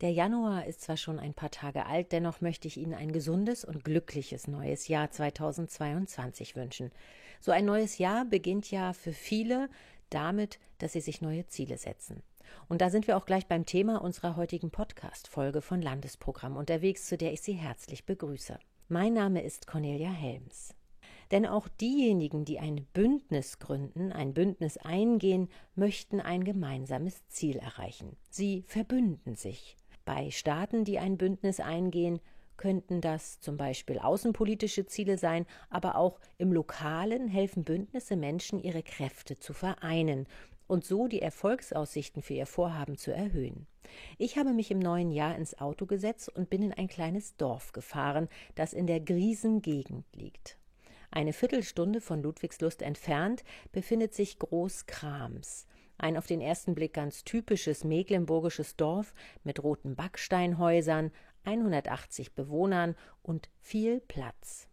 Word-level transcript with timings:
Der 0.00 0.12
Januar 0.12 0.64
ist 0.64 0.80
zwar 0.80 0.96
schon 0.96 1.18
ein 1.18 1.34
paar 1.34 1.50
Tage 1.50 1.84
alt, 1.84 2.12
dennoch 2.12 2.40
möchte 2.40 2.66
ich 2.66 2.78
Ihnen 2.78 2.94
ein 2.94 3.12
gesundes 3.12 3.66
und 3.66 3.84
glückliches 3.84 4.48
neues 4.48 4.88
Jahr 4.88 5.10
2022 5.10 6.56
wünschen. 6.56 6.90
So 7.38 7.52
ein 7.52 7.66
neues 7.66 7.98
Jahr 7.98 8.24
beginnt 8.24 8.70
ja 8.70 8.94
für 8.94 9.12
viele 9.12 9.68
damit, 10.08 10.58
dass 10.78 10.94
sie 10.94 11.02
sich 11.02 11.20
neue 11.20 11.46
Ziele 11.48 11.76
setzen. 11.76 12.22
Und 12.66 12.80
da 12.80 12.88
sind 12.88 13.06
wir 13.06 13.16
auch 13.18 13.26
gleich 13.26 13.46
beim 13.46 13.66
Thema 13.66 14.02
unserer 14.02 14.36
heutigen 14.36 14.70
Podcast-Folge 14.70 15.60
von 15.60 15.82
Landesprogramm 15.82 16.56
unterwegs, 16.56 17.06
zu 17.06 17.18
der 17.18 17.34
ich 17.34 17.42
Sie 17.42 17.52
herzlich 17.52 18.06
begrüße. 18.06 18.58
Mein 18.88 19.12
Name 19.12 19.42
ist 19.42 19.66
Cornelia 19.66 20.10
Helms. 20.10 20.74
Denn 21.30 21.44
auch 21.44 21.68
diejenigen, 21.68 22.46
die 22.46 22.58
ein 22.58 22.86
Bündnis 22.94 23.58
gründen, 23.58 24.12
ein 24.12 24.32
Bündnis 24.32 24.78
eingehen, 24.78 25.48
möchten 25.74 26.20
ein 26.20 26.42
gemeinsames 26.42 27.28
Ziel 27.28 27.56
erreichen. 27.56 28.16
Sie 28.30 28.64
verbünden 28.66 29.36
sich. 29.36 29.76
Bei 30.04 30.30
Staaten, 30.30 30.84
die 30.84 30.98
ein 30.98 31.18
Bündnis 31.18 31.60
eingehen, 31.60 32.20
könnten 32.56 33.00
das 33.00 33.40
zum 33.40 33.56
Beispiel 33.56 33.98
außenpolitische 33.98 34.84
Ziele 34.84 35.16
sein, 35.16 35.46
aber 35.70 35.96
auch 35.96 36.20
im 36.36 36.52
Lokalen 36.52 37.26
helfen 37.26 37.64
Bündnisse 37.64 38.16
Menschen, 38.16 38.60
ihre 38.60 38.82
Kräfte 38.82 39.38
zu 39.38 39.54
vereinen 39.54 40.26
und 40.66 40.84
so 40.84 41.08
die 41.08 41.22
Erfolgsaussichten 41.22 42.22
für 42.22 42.34
ihr 42.34 42.46
Vorhaben 42.46 42.98
zu 42.98 43.12
erhöhen. 43.12 43.66
Ich 44.18 44.36
habe 44.36 44.52
mich 44.52 44.70
im 44.70 44.78
neuen 44.78 45.10
Jahr 45.10 45.34
ins 45.36 45.58
Auto 45.58 45.86
gesetzt 45.86 46.28
und 46.28 46.50
bin 46.50 46.62
in 46.62 46.72
ein 46.72 46.86
kleines 46.86 47.36
Dorf 47.36 47.72
gefahren, 47.72 48.28
das 48.54 48.72
in 48.72 48.86
der 48.86 49.00
Griesengegend 49.00 50.04
liegt. 50.14 50.58
Eine 51.10 51.32
Viertelstunde 51.32 52.00
von 52.00 52.22
Ludwigslust 52.22 52.82
entfernt 52.82 53.42
befindet 53.72 54.14
sich 54.14 54.38
Groß 54.38 54.86
Krams 54.86 55.66
ein 56.00 56.16
auf 56.16 56.26
den 56.26 56.40
ersten 56.40 56.74
Blick 56.74 56.94
ganz 56.94 57.24
typisches 57.24 57.84
mecklenburgisches 57.84 58.76
Dorf 58.76 59.14
mit 59.44 59.62
roten 59.62 59.94
Backsteinhäusern, 59.96 61.12
180 61.44 62.34
Bewohnern 62.34 62.94
und 63.22 63.48
viel 63.60 64.00
Platz. 64.00 64.70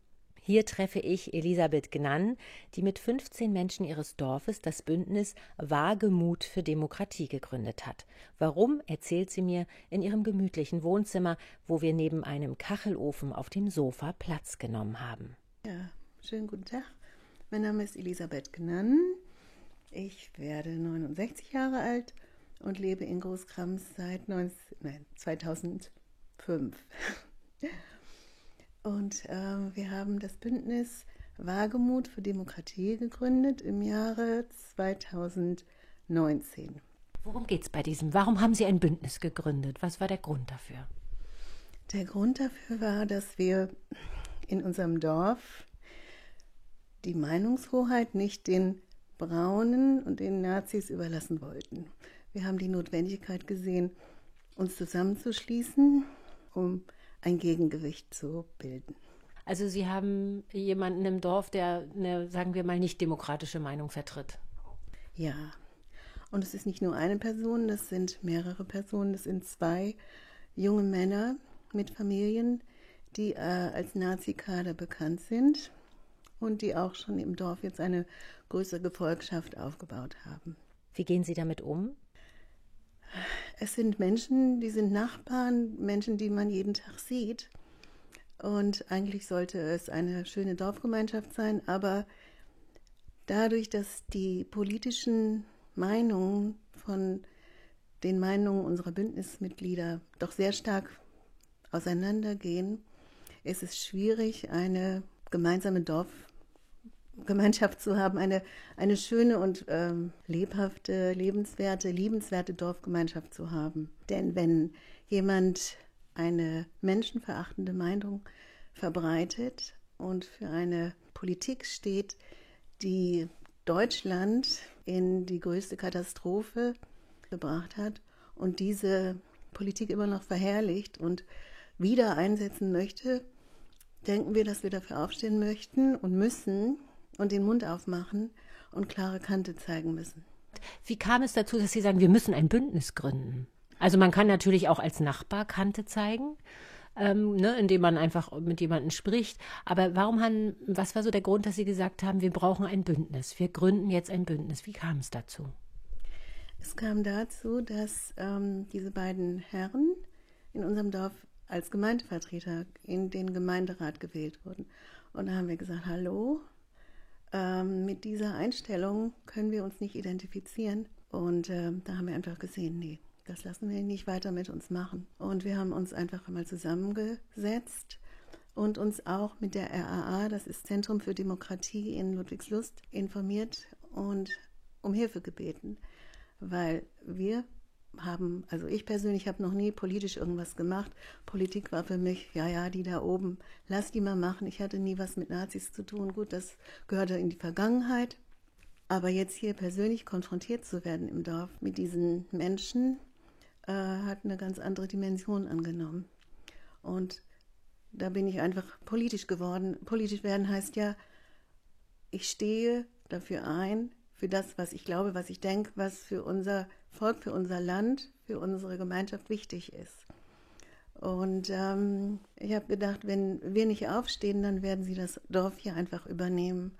Hier 0.48 0.66
treffe 0.66 1.00
ich 1.00 1.34
Elisabeth 1.34 1.92
Gnann, 1.92 2.38
die 2.76 2.82
mit 2.82 3.00
15 3.00 3.52
Menschen 3.52 3.84
ihres 3.84 4.16
Dorfes 4.16 4.62
das 4.62 4.82
Bündnis 4.82 5.36
Wagemut 5.58 6.46
für 6.46 6.64
Demokratie 6.64 7.28
gegründet 7.28 7.86
hat. 7.86 8.06
Warum, 8.40 8.82
erzählt 8.88 9.30
sie 9.30 9.42
mir 9.42 9.68
in 9.90 10.02
ihrem 10.02 10.23
gemütlichen 10.23 10.84
Wohnzimmer, 10.84 11.38
wo 11.68 11.82
wir 11.82 11.94
neben 11.94 12.23
einem 12.23 12.58
Kachelofen 12.58 13.34
auf 13.34 13.50
dem 13.50 13.70
Sofa 13.70 14.14
Platz 14.14 14.58
genommen 14.58 15.02
haben. 15.02 15.36
Ja, 15.66 15.90
schönen 16.22 16.48
guten 16.48 16.64
Tag. 16.64 16.86
Mein 17.52 17.64
Name 17.64 17.84
ist 17.84 17.98
Elisabeth 17.98 18.54
Gnann. 18.54 18.98
Ich 19.92 20.32
werde 20.38 20.72
69 20.72 21.54
Jahre 21.54 21.80
alt 21.80 22.14
und 22.60 22.80
lebe 22.80 23.06
in 23.06 23.20
Großkrams 23.20 23.84
seit 23.96 24.28
19, 24.28 24.56
nein, 24.82 25.06
2005. 25.16 26.76
Und 28.84 29.26
äh, 29.26 29.76
wir 29.76 29.92
haben 29.92 30.20
das 30.20 30.38
Bündnis 30.38 31.06
Wagemut 31.38 32.08
für 32.08 32.22
Demokratie 32.22 32.98
gegründet 32.98 33.62
im 33.62 33.82
Jahre 33.82 34.46
2019. 34.76 36.82
Worum 37.24 37.46
geht 37.46 37.64
es 37.64 37.70
bei 37.70 37.84
diesem? 37.84 38.14
Warum 38.14 38.40
haben 38.40 38.54
Sie 38.54 38.66
ein 38.66 38.80
Bündnis 38.80 39.20
gegründet? 39.20 39.82
Was 39.82 40.00
war 40.00 40.08
der 40.08 40.18
Grund 40.18 40.50
dafür? 40.50 40.88
Der 41.92 42.06
Grund 42.06 42.40
dafür 42.40 42.82
war, 42.82 43.06
dass 43.06 43.38
wir 43.38 43.70
in 44.48 44.64
unserem 44.64 45.00
Dorf 45.00 45.68
die 47.06 47.14
Meinungshoheit 47.14 48.16
nicht 48.16 48.48
den 48.48 48.82
Braunen 49.18 50.04
und 50.04 50.20
den 50.20 50.42
Nazis 50.42 50.90
überlassen 50.90 51.42
wollten. 51.42 51.86
Wir 52.34 52.46
haben 52.46 52.58
die 52.58 52.68
Notwendigkeit 52.68 53.48
gesehen, 53.48 53.92
uns 54.56 54.76
zusammenzuschließen, 54.76 56.04
um 56.54 56.84
ein 57.22 57.38
Gegengewicht 57.38 58.14
zu 58.14 58.45
bilden. 58.60 58.95
Also 59.45 59.67
Sie 59.67 59.88
haben 59.88 60.44
jemanden 60.52 61.05
im 61.05 61.22
Dorf, 61.22 61.50
der 61.50 61.86
eine, 61.95 62.28
sagen 62.30 62.54
wir 62.54 62.64
mal, 62.64 62.80
nicht 62.80 63.00
demokratische 63.00 63.60
Meinung 63.60 63.89
vertritt. 63.89 64.38
Ja. 65.16 65.36
Und 66.32 66.44
es 66.44 66.54
ist 66.54 66.66
nicht 66.66 66.82
nur 66.82 66.94
eine 66.94 67.17
Person, 67.17 67.67
das 67.67 67.88
sind 67.88 68.22
mehrere 68.23 68.66
Personen, 68.66 69.14
das 69.14 69.23
sind 69.23 69.45
zwei 69.45 69.95
junge 70.55 70.84
Männer 70.84 71.38
mit 71.72 71.89
Familien, 71.92 72.61
die 73.16 73.34
äh, 73.34 73.39
als 73.39 73.95
Nazi-Kader 73.95 74.73
bekannt 74.73 75.22
sind 75.22 75.72
und 76.39 76.61
die 76.61 76.75
auch 76.75 76.95
schon 76.95 77.20
im 77.20 77.36
Dorf 77.36 77.64
jetzt 77.64 77.80
eine 77.80 78.05
größere 78.49 78.81
Gefolgschaft 78.81 79.58
aufgebaut 79.58 80.15
haben. 80.25 80.55
Wie 80.93 81.05
gehen 81.05 81.23
Sie 81.23 81.33
damit 81.33 81.61
um? 81.61 81.95
Es 83.59 83.75
sind 83.75 83.99
Menschen, 83.99 84.59
die 84.59 84.70
sind 84.70 84.92
Nachbarn, 84.92 85.75
Menschen, 85.77 86.17
die 86.17 86.30
man 86.30 86.49
jeden 86.49 86.73
Tag 86.73 86.99
sieht. 86.99 87.49
Und 88.39 88.92
eigentlich 88.92 89.25
sollte 89.25 89.59
es 89.59 89.89
eine 89.89 90.25
schöne 90.25 90.55
Dorfgemeinschaft 90.55 91.33
sein, 91.33 91.61
aber 91.67 92.05
dadurch, 93.25 93.69
dass 93.69 94.05
die 94.14 94.43
politischen 94.43 95.43
Meinungen 95.75 96.55
von 96.75 97.21
den 98.04 98.19
Meinungen 98.19 98.64
unserer 98.65 98.92
Bündnismitglieder 98.92 100.02
doch 100.19 100.31
sehr 100.31 100.52
stark 100.52 100.99
auseinandergehen, 101.71 102.83
ist 103.43 103.64
es 103.64 103.77
schwierig, 103.77 104.52
eine 104.52 105.02
gemeinsame 105.31 105.81
Dorfgemeinschaft 107.17 107.82
zu 107.82 107.98
haben, 107.98 108.17
eine, 108.17 108.42
eine 108.76 108.95
schöne 108.95 109.39
und 109.39 109.66
ähm, 109.67 110.14
lebhafte, 110.28 111.14
lebenswerte, 111.14 111.89
liebenswerte 111.89 112.54
Dorfgemeinschaft 112.54 113.33
zu 113.33 113.52
haben. 113.52 113.89
Denn 114.10 114.36
wenn 114.36 114.73
jemand 115.08 115.78
eine 116.14 116.67
menschenverachtende 116.82 117.73
Meinung 117.73 118.22
verbreitet 118.73 119.73
und 119.98 120.26
für 120.26 120.50
eine 120.50 120.94
Politik 121.14 121.66
steht, 121.66 122.17
die 122.82 123.28
Deutschland 123.66 124.60
in 124.86 125.26
die 125.26 125.39
größte 125.39 125.76
Katastrophe 125.76 126.76
gebracht 127.30 127.78
hat 127.78 128.01
und 128.36 128.60
diese 128.60 129.16
Politik 129.54 129.89
immer 129.89 130.07
noch 130.07 130.22
verherrlicht 130.22 131.00
und 131.00 131.24
wieder 131.80 132.16
einsetzen 132.16 132.72
möchte, 132.72 133.24
denken 134.06 134.36
wir, 134.36 134.44
dass 134.44 134.63
wir 134.63 134.69
dafür 134.69 135.00
aufstehen 135.04 135.39
möchten 135.39 135.95
und 135.95 136.13
müssen 136.13 136.78
und 137.18 137.31
den 137.31 137.44
Mund 137.44 137.63
aufmachen 137.66 138.31
und 138.72 138.89
klare 138.89 139.19
Kante 139.19 139.56
zeigen 139.56 139.94
müssen. 139.94 140.24
Wie 140.86 140.98
kam 140.98 141.22
es 141.22 141.33
dazu, 141.33 141.57
dass 141.57 141.72
Sie 141.72 141.81
sagen, 141.81 142.00
wir 142.00 142.10
müssen 142.10 142.33
ein 142.33 142.48
Bündnis 142.48 142.95
gründen? 142.95 143.48
Also 143.80 143.98
man 143.98 144.12
kann 144.12 144.28
natürlich 144.28 144.69
auch 144.69 144.80
als 144.80 145.00
Nachbar 145.00 145.45
Kante 145.45 145.86
zeigen, 145.86 146.36
ähm, 146.95 147.36
ne, 147.36 147.57
indem 147.60 147.81
man 147.81 147.98
einfach 147.98 148.31
mit 148.39 148.60
jemandem 148.60 148.89
spricht. 148.89 149.39
Aber 149.66 149.95
warum 149.95 150.22
haben, 150.22 150.56
was 150.66 150.95
war 150.95 151.04
so 151.04 151.12
der 151.12 151.22
Grund, 151.22 151.45
dass 151.45 151.56
Sie 151.56 151.66
gesagt 151.66 152.04
haben, 152.04 152.22
wir 152.22 152.31
brauchen 152.31 152.66
ein 152.66 152.83
Bündnis, 152.83 153.39
wir 153.39 153.50
gründen 153.50 153.89
jetzt 153.89 154.10
ein 154.10 154.25
Bündnis? 154.25 154.66
Wie 154.66 154.74
kam 154.74 154.98
es 155.00 155.10
dazu? 155.10 155.48
Es 156.60 156.75
kam 156.75 157.04
dazu, 157.04 157.62
dass 157.62 158.13
ähm, 158.18 158.68
diese 158.69 158.92
beiden 158.92 159.39
Herren 159.39 159.95
in 160.54 160.63
unserem 160.63 160.89
Dorf 160.89 161.13
als 161.48 161.72
Gemeindevertreter 161.72 162.66
in 162.84 163.10
den 163.10 163.34
Gemeinderat 163.34 164.00
gewählt 164.00 164.39
wurden. 164.44 164.66
Und 165.13 165.28
da 165.28 165.34
haben 165.34 165.48
wir 165.48 165.56
gesagt, 165.56 165.86
hallo, 165.86 166.42
ähm, 167.33 167.86
mit 167.86 168.04
dieser 168.04 168.36
Einstellung 168.36 169.13
können 169.25 169.51
wir 169.51 169.63
uns 169.63 169.80
nicht 169.80 169.95
identifizieren. 169.95 170.88
Und 171.10 171.50
äh, 171.50 171.71
da 171.83 171.98
haben 171.98 172.07
wir 172.07 172.15
einfach 172.15 172.39
gesehen, 172.39 172.80
nee, 172.80 173.00
das 173.25 173.44
lassen 173.44 173.69
wir 173.69 173.81
nicht 173.81 174.07
weiter 174.07 174.31
mit 174.31 174.50
uns 174.50 174.69
machen. 174.69 175.07
Und 175.18 175.44
wir 175.44 175.57
haben 175.57 175.71
uns 175.71 175.94
einfach 175.94 176.27
einmal 176.27 176.45
zusammengesetzt 176.45 178.00
und 178.56 178.77
uns 178.77 179.06
auch 179.06 179.39
mit 179.39 179.54
der 179.56 179.69
RAA, 179.71 180.30
das 180.30 180.48
ist 180.48 180.66
Zentrum 180.66 181.00
für 181.00 181.13
Demokratie 181.13 181.95
in 181.95 182.13
Ludwigslust, 182.13 182.81
informiert 182.92 183.68
und 183.92 184.30
um 184.81 184.94
Hilfe 184.94 185.21
gebeten, 185.21 185.78
weil 186.40 186.84
wir 187.06 187.44
haben, 188.06 188.44
also 188.50 188.68
ich 188.68 188.86
persönlich 188.86 189.28
habe 189.28 189.44
noch 189.44 189.54
nie 189.54 189.72
politisch 189.72 190.18
irgendwas 190.18 190.56
gemacht. 190.56 190.92
Politik 191.26 191.72
war 191.72 191.84
für 191.84 191.98
mich, 191.98 192.30
ja, 192.34 192.48
ja, 192.48 192.70
die 192.70 192.84
da 192.84 193.02
oben, 193.02 193.38
lass 193.68 193.92
die 193.92 194.02
mal 194.02 194.16
machen. 194.16 194.48
Ich 194.48 194.62
hatte 194.62 194.80
nie 194.80 194.98
was 194.98 195.18
mit 195.18 195.30
Nazis 195.30 195.72
zu 195.72 195.86
tun. 195.86 196.14
Gut, 196.14 196.34
das 196.34 196.58
gehörte 196.88 197.18
in 197.18 197.30
die 197.30 197.36
Vergangenheit. 197.36 198.18
Aber 198.90 199.10
jetzt 199.10 199.36
hier 199.36 199.54
persönlich 199.54 200.06
konfrontiert 200.06 200.64
zu 200.64 200.86
werden 200.86 201.10
im 201.10 201.24
Dorf 201.24 201.50
mit 201.60 201.78
diesen 201.78 202.26
Menschen, 202.32 203.00
äh, 203.68 203.74
hat 203.74 204.20
eine 204.24 204.38
ganz 204.38 204.60
andere 204.60 204.88
Dimension 204.88 205.48
angenommen. 205.48 206.06
Und 206.82 207.22
da 207.92 208.10
bin 208.10 208.28
ich 208.28 208.40
einfach 208.40 208.64
politisch 208.86 209.28
geworden. 209.28 209.78
Politisch 209.84 210.24
werden 210.24 210.48
heißt 210.48 210.76
ja, 210.78 210.96
ich 212.12 212.30
stehe 212.30 212.86
dafür 213.10 213.46
ein, 213.46 213.92
für 214.18 214.28
das, 214.30 214.58
was 214.58 214.74
ich 214.74 214.84
glaube, 214.84 215.14
was 215.14 215.30
ich 215.30 215.40
denke, 215.40 215.72
was 215.76 216.00
für 216.00 216.24
unser 216.24 216.68
Volk, 216.92 217.19
für 217.19 217.34
unser 217.34 217.60
Land, 217.60 218.10
für 218.25 218.39
unsere 218.39 218.78
Gemeinschaft 218.78 219.30
wichtig 219.30 219.74
ist. 219.74 220.06
Und 220.95 221.50
ähm, 221.51 222.19
ich 222.38 222.54
habe 222.54 222.66
gedacht, 222.66 223.06
wenn 223.06 223.39
wir 223.44 223.66
nicht 223.66 223.88
aufstehen, 223.88 224.42
dann 224.42 224.63
werden 224.63 224.84
sie 224.84 224.95
das 224.95 225.22
Dorf 225.30 225.57
hier 225.57 225.75
einfach 225.75 226.07
übernehmen. 226.07 226.72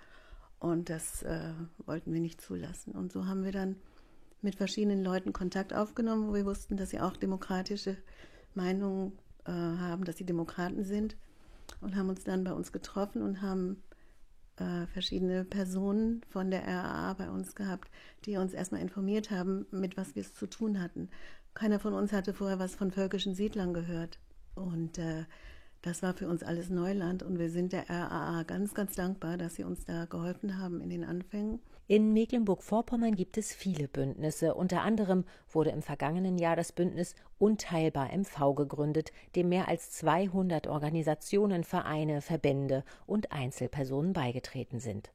Und 0.58 0.90
das 0.90 1.22
äh, 1.22 1.52
wollten 1.86 2.12
wir 2.12 2.20
nicht 2.20 2.40
zulassen. 2.40 2.92
Und 2.92 3.12
so 3.12 3.26
haben 3.26 3.44
wir 3.44 3.52
dann 3.52 3.76
mit 4.42 4.56
verschiedenen 4.56 5.04
Leuten 5.04 5.32
Kontakt 5.32 5.72
aufgenommen, 5.72 6.28
wo 6.28 6.34
wir 6.34 6.44
wussten, 6.44 6.76
dass 6.76 6.90
sie 6.90 7.00
auch 7.00 7.16
demokratische 7.16 7.96
Meinung 8.54 9.12
äh, 9.44 9.52
haben, 9.52 10.04
dass 10.04 10.16
sie 10.16 10.26
Demokraten 10.26 10.84
sind 10.84 11.16
und 11.80 11.96
haben 11.96 12.08
uns 12.08 12.24
dann 12.24 12.44
bei 12.44 12.52
uns 12.52 12.72
getroffen 12.72 13.22
und 13.22 13.40
haben 13.42 13.82
äh, 14.60 14.86
verschiedene 14.86 15.44
Personen 15.44 16.22
von 16.30 16.50
der 16.50 16.66
RAA 16.66 17.14
bei 17.14 17.30
uns 17.30 17.54
gehabt, 17.54 17.90
die 18.24 18.36
uns 18.36 18.52
erstmal 18.52 18.80
informiert 18.80 19.30
haben, 19.30 19.66
mit 19.70 19.96
was 19.96 20.14
wir 20.14 20.22
es 20.22 20.34
zu 20.34 20.46
tun 20.46 20.80
hatten. 20.80 21.08
Keiner 21.54 21.78
von 21.78 21.94
uns 21.94 22.12
hatte 22.12 22.34
vorher 22.34 22.58
was 22.58 22.74
von 22.74 22.90
völkischen 22.90 23.34
Siedlern 23.34 23.74
gehört. 23.74 24.18
Und 24.54 24.98
äh, 24.98 25.24
das 25.82 26.02
war 26.02 26.14
für 26.14 26.28
uns 26.28 26.42
alles 26.42 26.70
Neuland 26.70 27.22
und 27.22 27.38
wir 27.38 27.50
sind 27.50 27.72
der 27.72 27.88
RAA 27.88 28.42
ganz, 28.42 28.74
ganz 28.74 28.94
dankbar, 28.94 29.38
dass 29.38 29.54
sie 29.54 29.64
uns 29.64 29.84
da 29.84 30.06
geholfen 30.06 30.58
haben 30.58 30.80
in 30.80 30.90
den 30.90 31.04
Anfängen. 31.04 31.60
In 31.90 32.12
Mecklenburg-Vorpommern 32.12 33.14
gibt 33.14 33.38
es 33.38 33.54
viele 33.54 33.88
Bündnisse. 33.88 34.52
Unter 34.52 34.82
anderem 34.82 35.24
wurde 35.50 35.70
im 35.70 35.80
vergangenen 35.80 36.36
Jahr 36.36 36.54
das 36.54 36.70
Bündnis 36.70 37.14
Unteilbar 37.38 38.10
MV 38.14 38.54
gegründet, 38.54 39.10
dem 39.34 39.48
mehr 39.48 39.68
als 39.68 39.90
200 39.92 40.66
Organisationen, 40.66 41.64
Vereine, 41.64 42.20
Verbände 42.20 42.84
und 43.06 43.32
Einzelpersonen 43.32 44.12
beigetreten 44.12 44.80
sind. 44.80 45.10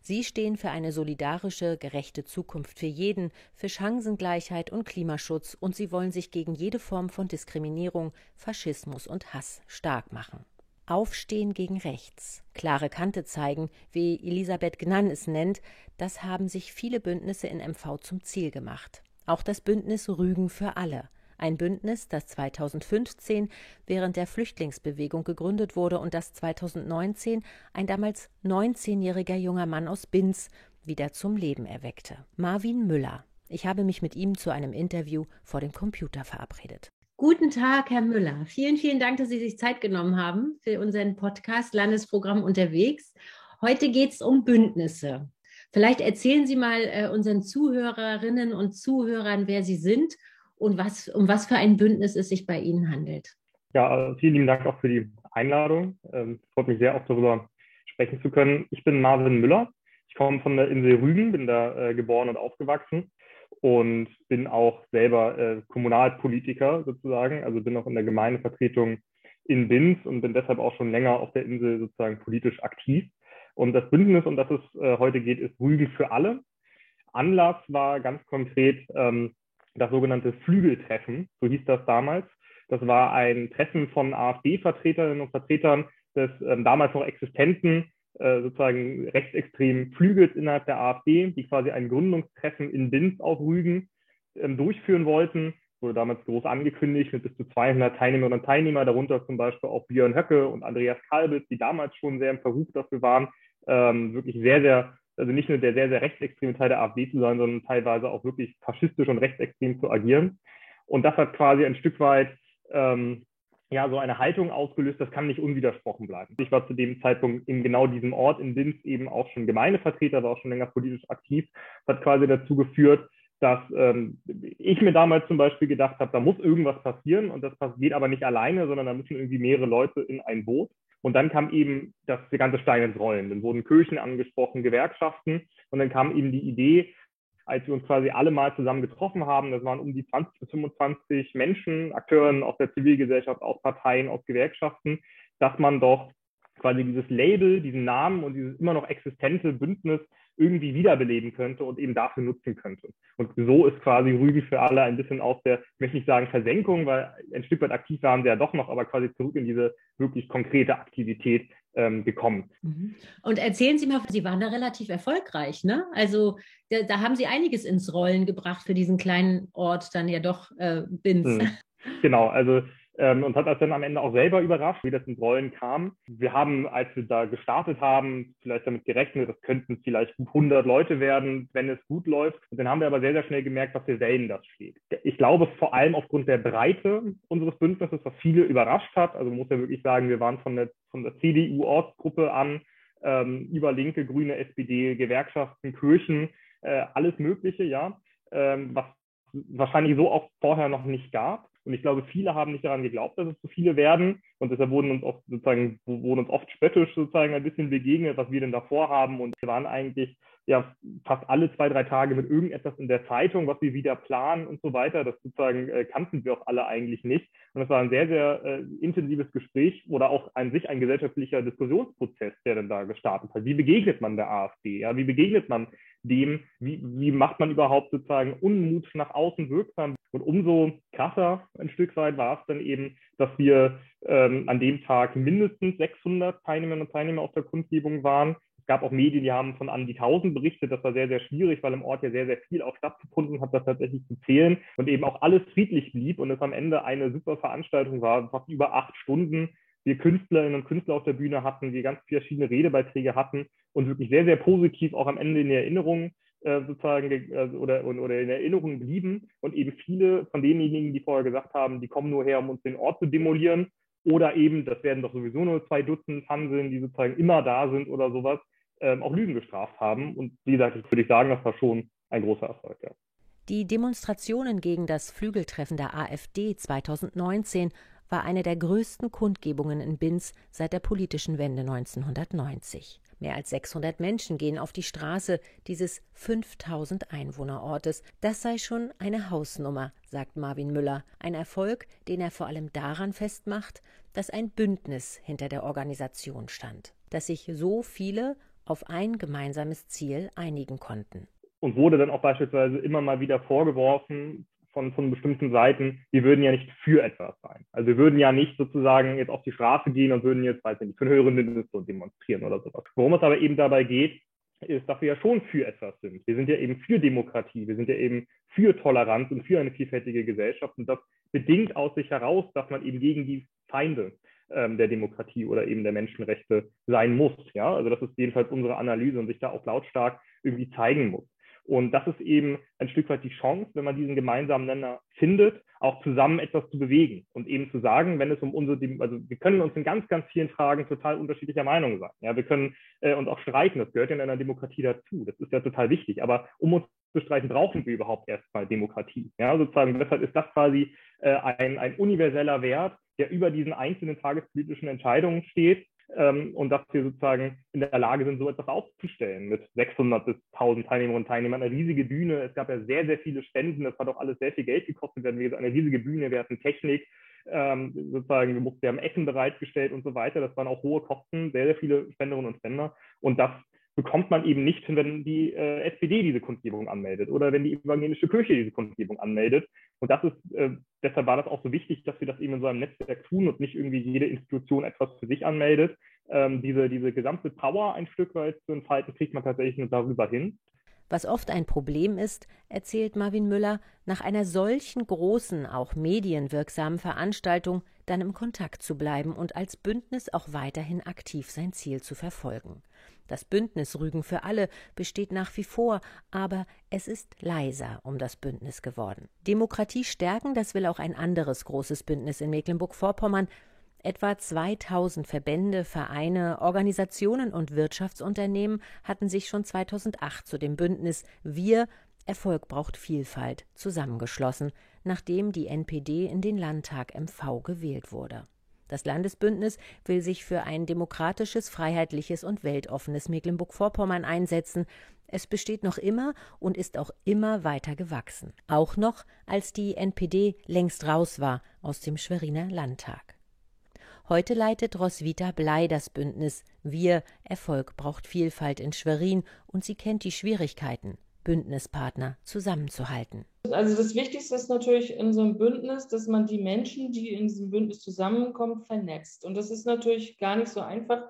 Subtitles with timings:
[0.00, 5.92] Sie stehen für eine solidarische, gerechte Zukunft für jeden, für Chancengleichheit und Klimaschutz und sie
[5.92, 10.46] wollen sich gegen jede Form von Diskriminierung, Faschismus und Hass stark machen.
[10.88, 15.60] Aufstehen gegen rechts, klare Kante zeigen, wie Elisabeth Gnann es nennt,
[15.98, 19.02] das haben sich viele Bündnisse in MV zum Ziel gemacht.
[19.26, 23.48] Auch das Bündnis Rügen für alle, ein Bündnis, das 2015
[23.86, 30.48] während der Flüchtlingsbewegung gegründet wurde und das 2019 ein damals 19-jähriger junger Mann aus Binz
[30.84, 32.24] wieder zum Leben erweckte.
[32.36, 33.24] Marvin Müller.
[33.48, 36.90] Ich habe mich mit ihm zu einem Interview vor dem Computer verabredet.
[37.20, 38.44] Guten Tag, Herr Müller.
[38.46, 43.12] Vielen, vielen Dank, dass Sie sich Zeit genommen haben für unseren Podcast Landesprogramm unterwegs.
[43.60, 45.28] Heute geht es um Bündnisse.
[45.72, 50.14] Vielleicht erzählen Sie mal äh, unseren Zuhörerinnen und Zuhörern, wer Sie sind
[50.58, 53.34] und was, um was für ein Bündnis es sich bei Ihnen handelt.
[53.74, 55.98] Ja, vielen lieben Dank auch für die Einladung.
[56.12, 57.50] Ähm, freut mich sehr, auch darüber
[57.86, 58.66] sprechen zu können.
[58.70, 59.68] Ich bin Marvin Müller.
[60.06, 63.10] Ich komme von der Insel Rügen, bin da äh, geboren und aufgewachsen
[63.60, 68.98] und bin auch selber äh, Kommunalpolitiker sozusagen, also bin auch in der Gemeindevertretung
[69.44, 73.08] in Binz und bin deshalb auch schon länger auf der Insel sozusagen politisch aktiv.
[73.54, 76.40] Und das Bündnis, um das es äh, heute geht, ist Rügen für alle.
[77.12, 79.34] Anlass war ganz konkret ähm,
[79.74, 82.26] das sogenannte Flügeltreffen, so hieß das damals.
[82.68, 89.08] Das war ein Treffen von AfD-Vertreterinnen und Vertretern des ähm, damals noch existenten äh, sozusagen
[89.08, 93.88] rechtsextremen Flügels innerhalb der AfD, die quasi ein Gründungstreffen in Binz auf Rügen
[94.36, 95.54] ähm, durchführen wollten.
[95.80, 99.86] Wurde damals groß angekündigt mit bis zu 200 Teilnehmerinnen und Teilnehmern, darunter zum Beispiel auch
[99.86, 103.28] Björn Höcke und Andreas Kalbitz, die damals schon sehr im Verruf dafür waren,
[103.68, 107.20] ähm, wirklich sehr, sehr, also nicht nur der sehr, sehr rechtsextreme Teil der AfD zu
[107.20, 110.40] sein, sondern teilweise auch wirklich faschistisch und rechtsextrem zu agieren.
[110.86, 112.36] Und das hat quasi ein Stück weit
[112.72, 113.24] ähm,
[113.70, 116.34] ja, so eine Haltung ausgelöst, das kann nicht unwidersprochen bleiben.
[116.38, 120.22] Ich war zu dem Zeitpunkt in genau diesem Ort in Linz eben auch schon Gemeindevertreter,
[120.22, 121.46] war auch schon länger politisch aktiv,
[121.86, 123.08] das hat quasi dazu geführt,
[123.40, 124.18] dass ähm,
[124.58, 128.08] ich mir damals zum Beispiel gedacht habe, da muss irgendwas passieren und das geht aber
[128.08, 130.70] nicht alleine, sondern da müssen irgendwie mehrere Leute in ein Boot.
[131.00, 133.28] Und dann kam eben das ganze Stein ins Rollen.
[133.28, 136.92] Dann wurden Kirchen angesprochen, Gewerkschaften und dann kam eben die Idee,
[137.48, 139.50] als wir uns quasi alle mal zusammen getroffen haben.
[139.50, 144.24] Das waren um die 20 bis 25 Menschen, Akteuren aus der Zivilgesellschaft, aus Parteien, aus
[144.26, 145.00] Gewerkschaften,
[145.38, 146.12] dass man doch
[146.58, 150.00] quasi dieses Label, diesen Namen und dieses immer noch existente Bündnis
[150.36, 152.90] irgendwie wiederbeleben könnte und eben dafür nutzen könnte.
[153.16, 156.28] Und so ist quasi Rügen für alle ein bisschen aus der, ich möchte nicht sagen
[156.28, 159.46] Versenkung, weil ein Stück weit aktiv waren sie ja doch noch, aber quasi zurück in
[159.46, 162.50] diese wirklich konkrete Aktivität ähm, gekommen.
[162.62, 162.94] Mhm.
[163.22, 165.86] Und erzählen Sie mal, Sie waren da relativ erfolgreich, ne?
[165.94, 166.38] Also
[166.70, 170.50] da, da, haben Sie einiges ins Rollen gebracht für diesen kleinen Ort, dann ja doch
[170.58, 171.26] äh, Binz.
[171.26, 171.50] Mhm.
[172.02, 172.62] Genau, also
[172.98, 175.92] ähm, uns hat das dann am Ende auch selber überrascht, wie das ins Rollen kam.
[176.06, 180.98] Wir haben, als wir da gestartet haben, vielleicht damit gerechnet, das könnten vielleicht 100 Leute
[180.98, 182.40] werden, wenn es gut läuft.
[182.50, 184.80] Und dann haben wir aber sehr, sehr schnell gemerkt, was für Wellen das schlägt.
[185.04, 189.14] Ich glaube vor allem aufgrund der Breite unseres Bündnisses, was viele überrascht hat.
[189.14, 192.62] Also muss ja wirklich sagen, wir waren von der, von der CDU-Ortsgruppe an
[193.02, 196.30] ähm, über Linke, Grüne, SPD, Gewerkschaften, Kirchen,
[196.62, 198.00] äh, alles Mögliche, ja,
[198.32, 198.86] ähm, was
[199.32, 201.47] wahrscheinlich so auch vorher noch nicht gab.
[201.68, 204.22] Und ich glaube, viele haben nicht daran geglaubt, dass es so viele werden.
[204.38, 208.30] Und deshalb wurden uns oft sozusagen, wurden uns oft spöttisch sozusagen ein bisschen begegnet, was
[208.30, 209.20] wir denn davor haben.
[209.20, 213.46] Und wir waren eigentlich ja fast alle zwei, drei Tage mit irgendetwas in der Zeitung,
[213.46, 215.04] was wir wieder planen und so weiter.
[215.04, 217.28] Das sozusagen äh, kannten wir auch alle eigentlich nicht.
[217.52, 221.42] Und es war ein sehr, sehr äh, intensives Gespräch oder auch an sich ein gesellschaftlicher
[221.42, 223.44] Diskussionsprozess, der dann da gestartet hat.
[223.44, 224.78] Wie begegnet man der AfD?
[224.78, 225.66] Ja, wie begegnet man
[226.02, 229.96] dem, wie, wie macht man überhaupt sozusagen Unmut nach außen wirksam?
[230.12, 234.82] Und umso krasser ein Stück weit war es dann eben, dass wir ähm, an dem
[234.84, 238.36] Tag mindestens 600 Teilnehmerinnen und Teilnehmer auf der Kundgebung waren
[238.68, 240.70] gab auch Medien, die haben von an die 1000 berichtet.
[240.70, 243.52] Das war sehr, sehr schwierig, weil im Ort ja sehr, sehr viel auch stattgefunden hat,
[243.52, 247.10] das tatsächlich zu zählen und eben auch alles friedlich blieb und es am Ende eine
[247.10, 249.48] super Veranstaltung war, fast über acht Stunden.
[249.88, 254.10] Wir Künstlerinnen und Künstler auf der Bühne hatten, wir ganz verschiedene Redebeiträge hatten und wirklich
[254.10, 256.10] sehr, sehr positiv auch am Ende in Erinnerung
[256.42, 261.24] äh, sozusagen äh, oder, oder in Erinnerung blieben und eben viele von denjenigen, die vorher
[261.24, 263.68] gesagt haben, die kommen nur her, um uns den Ort zu demolieren
[264.04, 267.88] oder eben, das werden doch sowieso nur zwei Dutzend Hanseln, die sozusagen immer da sind
[267.88, 268.40] oder sowas,
[268.80, 270.14] ähm, auch Lügen gestraft haben.
[270.16, 272.76] Und wie gesagt, ich würde sagen, das war schon ein großer Erfolg.
[272.82, 272.90] Ja.
[273.48, 277.70] Die Demonstrationen gegen das Flügeltreffen der AfD 2019
[278.08, 283.00] war eine der größten Kundgebungen in Binz seit der politischen Wende 1990.
[283.20, 288.02] Mehr als 600 Menschen gehen auf die Straße dieses 5000 Einwohnerortes.
[288.20, 291.04] Das sei schon eine Hausnummer, sagt Marvin Müller.
[291.18, 296.94] Ein Erfolg, den er vor allem daran festmacht, dass ein Bündnis hinter der Organisation stand,
[297.10, 301.26] dass sich so viele auf ein gemeinsames Ziel einigen konnten.
[301.60, 306.44] Und wurde dann auch beispielsweise immer mal wieder vorgeworfen, von, von bestimmten Seiten, wir würden
[306.44, 307.64] ja nicht für etwas sein.
[307.72, 310.80] Also wir würden ja nicht sozusagen jetzt auf die Straße gehen und würden jetzt, weiß
[310.80, 312.84] nicht, für eine höhere Mindestlohn demonstrieren oder sowas.
[312.94, 314.20] Worum es aber eben dabei geht,
[314.60, 316.26] ist, dass wir ja schon für etwas sind.
[316.26, 319.70] Wir sind ja eben für Demokratie, wir sind ja eben für Toleranz und für eine
[319.70, 320.76] vielfältige Gesellschaft.
[320.76, 320.98] Und das
[321.32, 324.12] bedingt aus sich heraus, dass man eben gegen die Feinde
[324.50, 327.32] ähm, der Demokratie oder eben der Menschenrechte sein muss.
[327.54, 331.28] Ja, also das ist jedenfalls unsere Analyse und sich da auch lautstark irgendwie zeigen muss.
[331.68, 335.62] Und das ist eben ein Stück weit die Chance, wenn man diesen gemeinsamen Nenner findet,
[335.80, 339.36] auch zusammen etwas zu bewegen und eben zu sagen, wenn es um unsere, also wir
[339.36, 342.10] können uns in ganz, ganz vielen Fragen total unterschiedlicher Meinung sein.
[342.20, 345.26] Ja, wir können äh, uns auch streiten, das gehört ja in einer Demokratie dazu.
[345.26, 346.22] Das ist ja total wichtig.
[346.22, 349.30] Aber um uns zu streiten, brauchen wir überhaupt erstmal Demokratie.
[349.38, 354.18] Ja, sozusagen, deshalb ist das quasi äh, ein, ein universeller Wert, der über diesen einzelnen
[354.18, 359.48] tagespolitischen Entscheidungen steht ähm, und dass wir sozusagen in der Lage sind, so etwas aufzustellen
[359.48, 361.62] mit 600 bis 1000 Teilnehmerinnen und Teilnehmern.
[361.62, 362.42] Eine riesige Bühne.
[362.42, 363.84] Es gab ja sehr, sehr viele Spenden.
[363.84, 365.24] Das hat auch alles sehr viel Geld gekostet.
[365.24, 367.06] Wir hatten eine riesige Bühne, wir hatten Technik.
[367.50, 370.40] Ähm, sozusagen, wir, mussten, wir haben Essen bereitgestellt und so weiter.
[370.40, 372.94] Das waren auch hohe Kosten, sehr, sehr viele Spenderinnen und Spender.
[373.20, 373.50] Und das
[373.98, 378.28] bekommt man eben nicht, wenn die äh, SPD diese Kundgebung anmeldet oder wenn die evangelische
[378.28, 379.68] Kirche diese Kundgebung anmeldet.
[379.98, 380.70] Und das ist, äh,
[381.02, 383.48] deshalb war das auch so wichtig, dass wir das eben in so einem Netzwerk tun
[383.48, 385.98] und nicht irgendwie jede Institution etwas für sich anmeldet.
[386.28, 390.30] Ähm, diese, diese gesamte Power ein Stück weit zu entfalten, kriegt man tatsächlich nur darüber
[390.30, 390.60] hin.
[391.10, 397.82] Was oft ein Problem ist, erzählt Marvin Müller, nach einer solchen großen, auch medienwirksamen Veranstaltung
[398.06, 402.82] dann im Kontakt zu bleiben und als Bündnis auch weiterhin aktiv sein Ziel zu verfolgen.
[403.28, 408.34] Das Bündnis Rügen für alle besteht nach wie vor, aber es ist leiser um das
[408.36, 409.28] Bündnis geworden.
[409.46, 413.46] Demokratie stärken, das will auch ein anderes großes Bündnis in Mecklenburg-Vorpommern.
[414.02, 421.86] Etwa 2000 Verbände, Vereine, Organisationen und Wirtschaftsunternehmen hatten sich schon 2008 zu dem Bündnis Wir
[422.24, 428.44] Erfolg braucht Vielfalt zusammengeschlossen, nachdem die NPD in den Landtag MV gewählt wurde.
[428.88, 434.86] Das Landesbündnis will sich für ein demokratisches, freiheitliches und weltoffenes Mecklenburg-Vorpommern einsetzen.
[435.26, 438.54] Es besteht noch immer und ist auch immer weiter gewachsen.
[438.66, 443.36] Auch noch, als die NPD längst raus war aus dem Schweriner Landtag.
[444.28, 450.24] Heute leitet Roswitha Blei das Bündnis Wir Erfolg braucht Vielfalt in Schwerin und sie kennt
[450.24, 451.16] die Schwierigkeiten.
[451.48, 453.46] Bündnispartner zusammenzuhalten?
[453.70, 457.48] Also das Wichtigste ist natürlich in so einem Bündnis, dass man die Menschen, die in
[457.48, 459.46] diesem Bündnis zusammenkommen, vernetzt.
[459.46, 461.22] Und das ist natürlich gar nicht so einfach,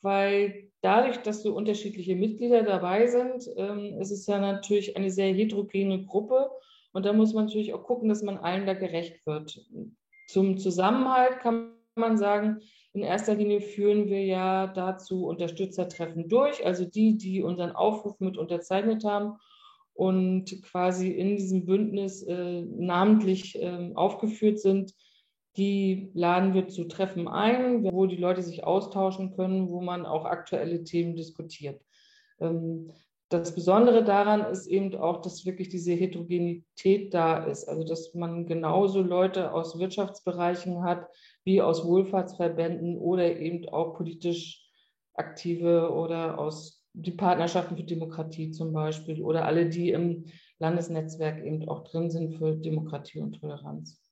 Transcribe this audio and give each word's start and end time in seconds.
weil 0.00 0.70
dadurch, 0.80 1.18
dass 1.18 1.42
so 1.42 1.54
unterschiedliche 1.54 2.16
Mitglieder 2.16 2.62
dabei 2.62 3.06
sind, 3.06 3.50
ähm, 3.58 4.00
ist 4.00 4.10
es 4.10 4.26
ja 4.26 4.38
natürlich 4.38 4.96
eine 4.96 5.10
sehr 5.10 5.34
heterogene 5.34 6.06
Gruppe. 6.06 6.50
Und 6.92 7.04
da 7.04 7.12
muss 7.12 7.34
man 7.34 7.44
natürlich 7.44 7.74
auch 7.74 7.82
gucken, 7.82 8.08
dass 8.08 8.22
man 8.22 8.38
allen 8.38 8.64
da 8.64 8.72
gerecht 8.72 9.26
wird. 9.26 9.62
Zum 10.26 10.56
Zusammenhalt 10.56 11.38
kann 11.40 11.74
man 11.96 12.16
sagen, 12.16 12.62
in 12.92 13.02
erster 13.02 13.34
Linie 13.34 13.60
führen 13.60 14.08
wir 14.08 14.24
ja 14.24 14.66
dazu 14.66 15.26
Unterstützertreffen 15.26 16.28
durch, 16.28 16.64
also 16.66 16.84
die, 16.84 17.16
die 17.16 17.42
unseren 17.42 17.72
Aufruf 17.72 18.18
mit 18.20 18.36
unterzeichnet 18.36 19.04
haben 19.04 19.38
und 19.94 20.62
quasi 20.62 21.10
in 21.10 21.36
diesem 21.36 21.66
Bündnis 21.66 22.22
äh, 22.22 22.62
namentlich 22.62 23.60
äh, 23.60 23.92
aufgeführt 23.94 24.58
sind, 24.58 24.94
die 25.56 26.10
laden 26.14 26.54
wir 26.54 26.68
zu 26.68 26.84
Treffen 26.84 27.28
ein, 27.28 27.84
wo 27.84 28.06
die 28.06 28.16
Leute 28.16 28.42
sich 28.42 28.64
austauschen 28.64 29.32
können, 29.36 29.68
wo 29.68 29.80
man 29.80 30.06
auch 30.06 30.24
aktuelle 30.24 30.84
Themen 30.84 31.16
diskutiert. 31.16 31.84
Ähm, 32.40 32.92
das 33.30 33.54
Besondere 33.54 34.02
daran 34.02 34.44
ist 34.44 34.66
eben 34.66 34.94
auch, 34.96 35.22
dass 35.22 35.46
wirklich 35.46 35.68
diese 35.68 35.92
Heterogenität 35.92 37.14
da 37.14 37.44
ist. 37.44 37.68
Also, 37.68 37.84
dass 37.84 38.12
man 38.12 38.46
genauso 38.46 39.02
Leute 39.02 39.52
aus 39.52 39.78
Wirtschaftsbereichen 39.78 40.82
hat, 40.82 41.06
wie 41.44 41.62
aus 41.62 41.86
Wohlfahrtsverbänden 41.86 42.98
oder 42.98 43.38
eben 43.38 43.68
auch 43.68 43.94
politisch 43.96 44.68
aktive 45.14 45.92
oder 45.92 46.38
aus 46.38 46.84
die 46.92 47.12
Partnerschaften 47.12 47.76
für 47.76 47.84
Demokratie 47.84 48.50
zum 48.50 48.72
Beispiel 48.72 49.22
oder 49.22 49.44
alle, 49.44 49.68
die 49.68 49.90
im 49.90 50.24
Landesnetzwerk 50.58 51.44
eben 51.44 51.68
auch 51.68 51.84
drin 51.84 52.10
sind 52.10 52.34
für 52.34 52.56
Demokratie 52.56 53.20
und 53.20 53.40
Toleranz. 53.40 54.02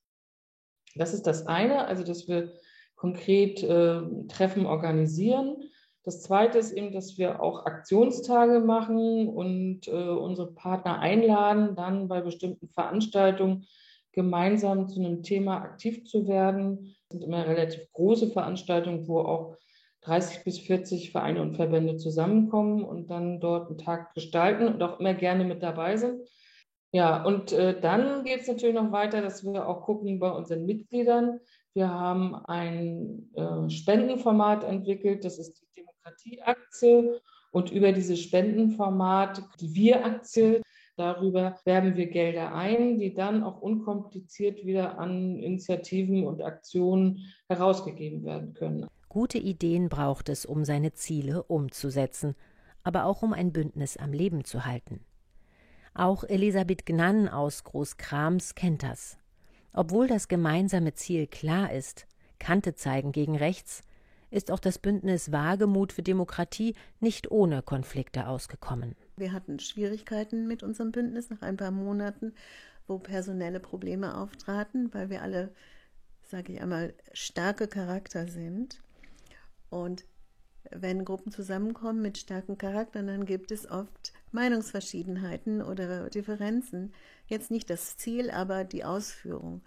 Das 0.95 1.13
ist 1.13 1.27
das 1.27 1.47
eine, 1.47 1.87
also 1.87 2.05
dass 2.05 2.29
wir 2.29 2.53
konkret 2.95 3.63
äh, 3.65 4.01
Treffen 4.29 4.65
organisieren. 4.67 5.68
Das 6.09 6.23
zweite 6.23 6.57
ist 6.57 6.73
eben, 6.73 6.91
dass 6.91 7.19
wir 7.19 7.43
auch 7.43 7.67
Aktionstage 7.67 8.61
machen 8.61 9.29
und 9.29 9.88
äh, 9.88 9.91
unsere 9.91 10.55
Partner 10.55 11.00
einladen, 11.00 11.77
dann 11.77 12.09
bei 12.09 12.23
bestimmten 12.23 12.67
Veranstaltungen 12.71 13.67
gemeinsam 14.12 14.88
zu 14.88 15.00
einem 15.00 15.23
Thema 15.23 15.59
aktiv 15.59 16.07
zu 16.07 16.27
werden. 16.27 16.97
Das 17.11 17.19
sind 17.19 17.25
immer 17.25 17.47
relativ 17.47 17.93
große 17.93 18.29
Veranstaltungen, 18.29 19.07
wo 19.07 19.19
auch 19.19 19.57
30 20.00 20.45
bis 20.45 20.59
40 20.61 21.12
Vereine 21.12 21.43
und 21.43 21.57
Verbände 21.57 21.99
zusammenkommen 21.99 22.85
und 22.85 23.11
dann 23.11 23.38
dort 23.38 23.69
einen 23.69 23.77
Tag 23.77 24.15
gestalten 24.15 24.67
und 24.67 24.83
auch 24.83 25.00
immer 25.00 25.12
gerne 25.12 25.45
mit 25.45 25.62
dabei 25.62 25.99
sind. 25.99 26.23
Ja, 26.91 27.23
und 27.23 27.53
äh, 27.53 27.79
dann 27.79 28.25
geht 28.25 28.41
es 28.41 28.49
natürlich 28.49 28.75
noch 28.75 28.93
weiter, 28.93 29.21
dass 29.21 29.45
wir 29.45 29.69
auch 29.69 29.83
gucken 29.83 30.19
bei 30.21 30.31
unseren 30.31 30.65
Mitgliedern. 30.65 31.41
Wir 31.75 31.91
haben 31.91 32.35
ein 32.35 33.31
äh, 33.35 33.69
Spendenformat 33.69 34.65
entwickelt, 34.65 35.27
das 35.27 35.38
ist 35.38 35.61
die 35.61 35.68
Demokratieaktie. 36.09 37.21
Und 37.50 37.71
über 37.71 37.93
dieses 37.93 38.21
Spendenformat, 38.21 39.43
die 39.61 39.75
Wir-Aktie, 39.75 40.61
darüber 40.97 41.59
werben 41.65 41.97
wir 41.97 42.07
Gelder 42.07 42.55
ein, 42.55 42.99
die 42.99 43.15
dann 43.15 43.43
auch 43.43 43.62
unkompliziert 43.62 44.65
wieder 44.67 44.99
an 44.99 45.38
Initiativen 45.38 46.27
und 46.27 46.43
Aktionen 46.43 47.33
herausgegeben 47.49 48.23
werden 48.25 48.53
können. 48.53 48.87
Gute 49.09 49.38
Ideen 49.38 49.88
braucht 49.88 50.29
es, 50.29 50.45
um 50.45 50.67
seine 50.67 50.93
Ziele 50.93 51.43
umzusetzen, 51.43 52.35
aber 52.83 53.07
auch 53.07 53.23
um 53.23 53.33
ein 53.33 53.53
Bündnis 53.53 53.97
am 53.97 54.12
Leben 54.12 54.45
zu 54.45 54.67
halten. 54.67 55.00
Auch 55.95 56.25
Elisabeth 56.25 56.85
Gnann 56.85 57.29
aus 57.29 57.65
Großkrams 57.65 58.55
kennt 58.55 58.83
das. 58.83 59.17
Obwohl 59.73 60.07
das 60.07 60.29
gemeinsame 60.29 60.93
Ziel 60.93 61.27
klar 61.27 61.73
ist, 61.73 62.07
Kante 62.38 62.75
zeigen 62.75 63.12
gegen 63.12 63.37
rechts, 63.37 63.83
ist 64.31 64.51
auch 64.51 64.61
das 64.61 64.79
Bündnis 64.79 65.33
Wagemut 65.33 65.93
für 65.93 66.03
Demokratie 66.03 66.75
nicht 67.01 67.31
ohne 67.31 67.63
Konflikte 67.63 68.27
ausgekommen. 68.27 68.97
Wir 69.17 69.33
hatten 69.33 69.59
Schwierigkeiten 69.59 70.47
mit 70.47 70.63
unserem 70.63 70.93
Bündnis 70.93 71.31
nach 71.31 71.43
ein 71.43 71.57
paar 71.57 71.71
Monaten, 71.71 72.35
wo 72.87 72.99
personelle 72.99 73.61
Probleme 73.61 74.17
auftraten, 74.17 74.93
weil 74.95 75.11
wir 75.11 75.23
alle, 75.23 75.53
sage 76.23 76.53
ich 76.53 76.61
einmal, 76.61 76.95
starke 77.13 77.69
Charakter 77.69 78.27
sind. 78.27 78.81
Und 79.71 80.05
wenn 80.71 81.05
Gruppen 81.05 81.33
zusammenkommen 81.33 82.03
mit 82.03 82.19
starken 82.19 82.59
Charakteren, 82.59 83.07
dann 83.07 83.25
gibt 83.25 83.51
es 83.51 83.71
oft 83.71 84.13
Meinungsverschiedenheiten 84.33 85.63
oder 85.63 86.11
Differenzen. 86.11 86.93
Jetzt 87.27 87.51
nicht 87.51 87.71
das 87.71 87.97
Ziel, 87.97 88.31
aber 88.31 88.65
die 88.65 88.85
Ausführung. 88.85 89.63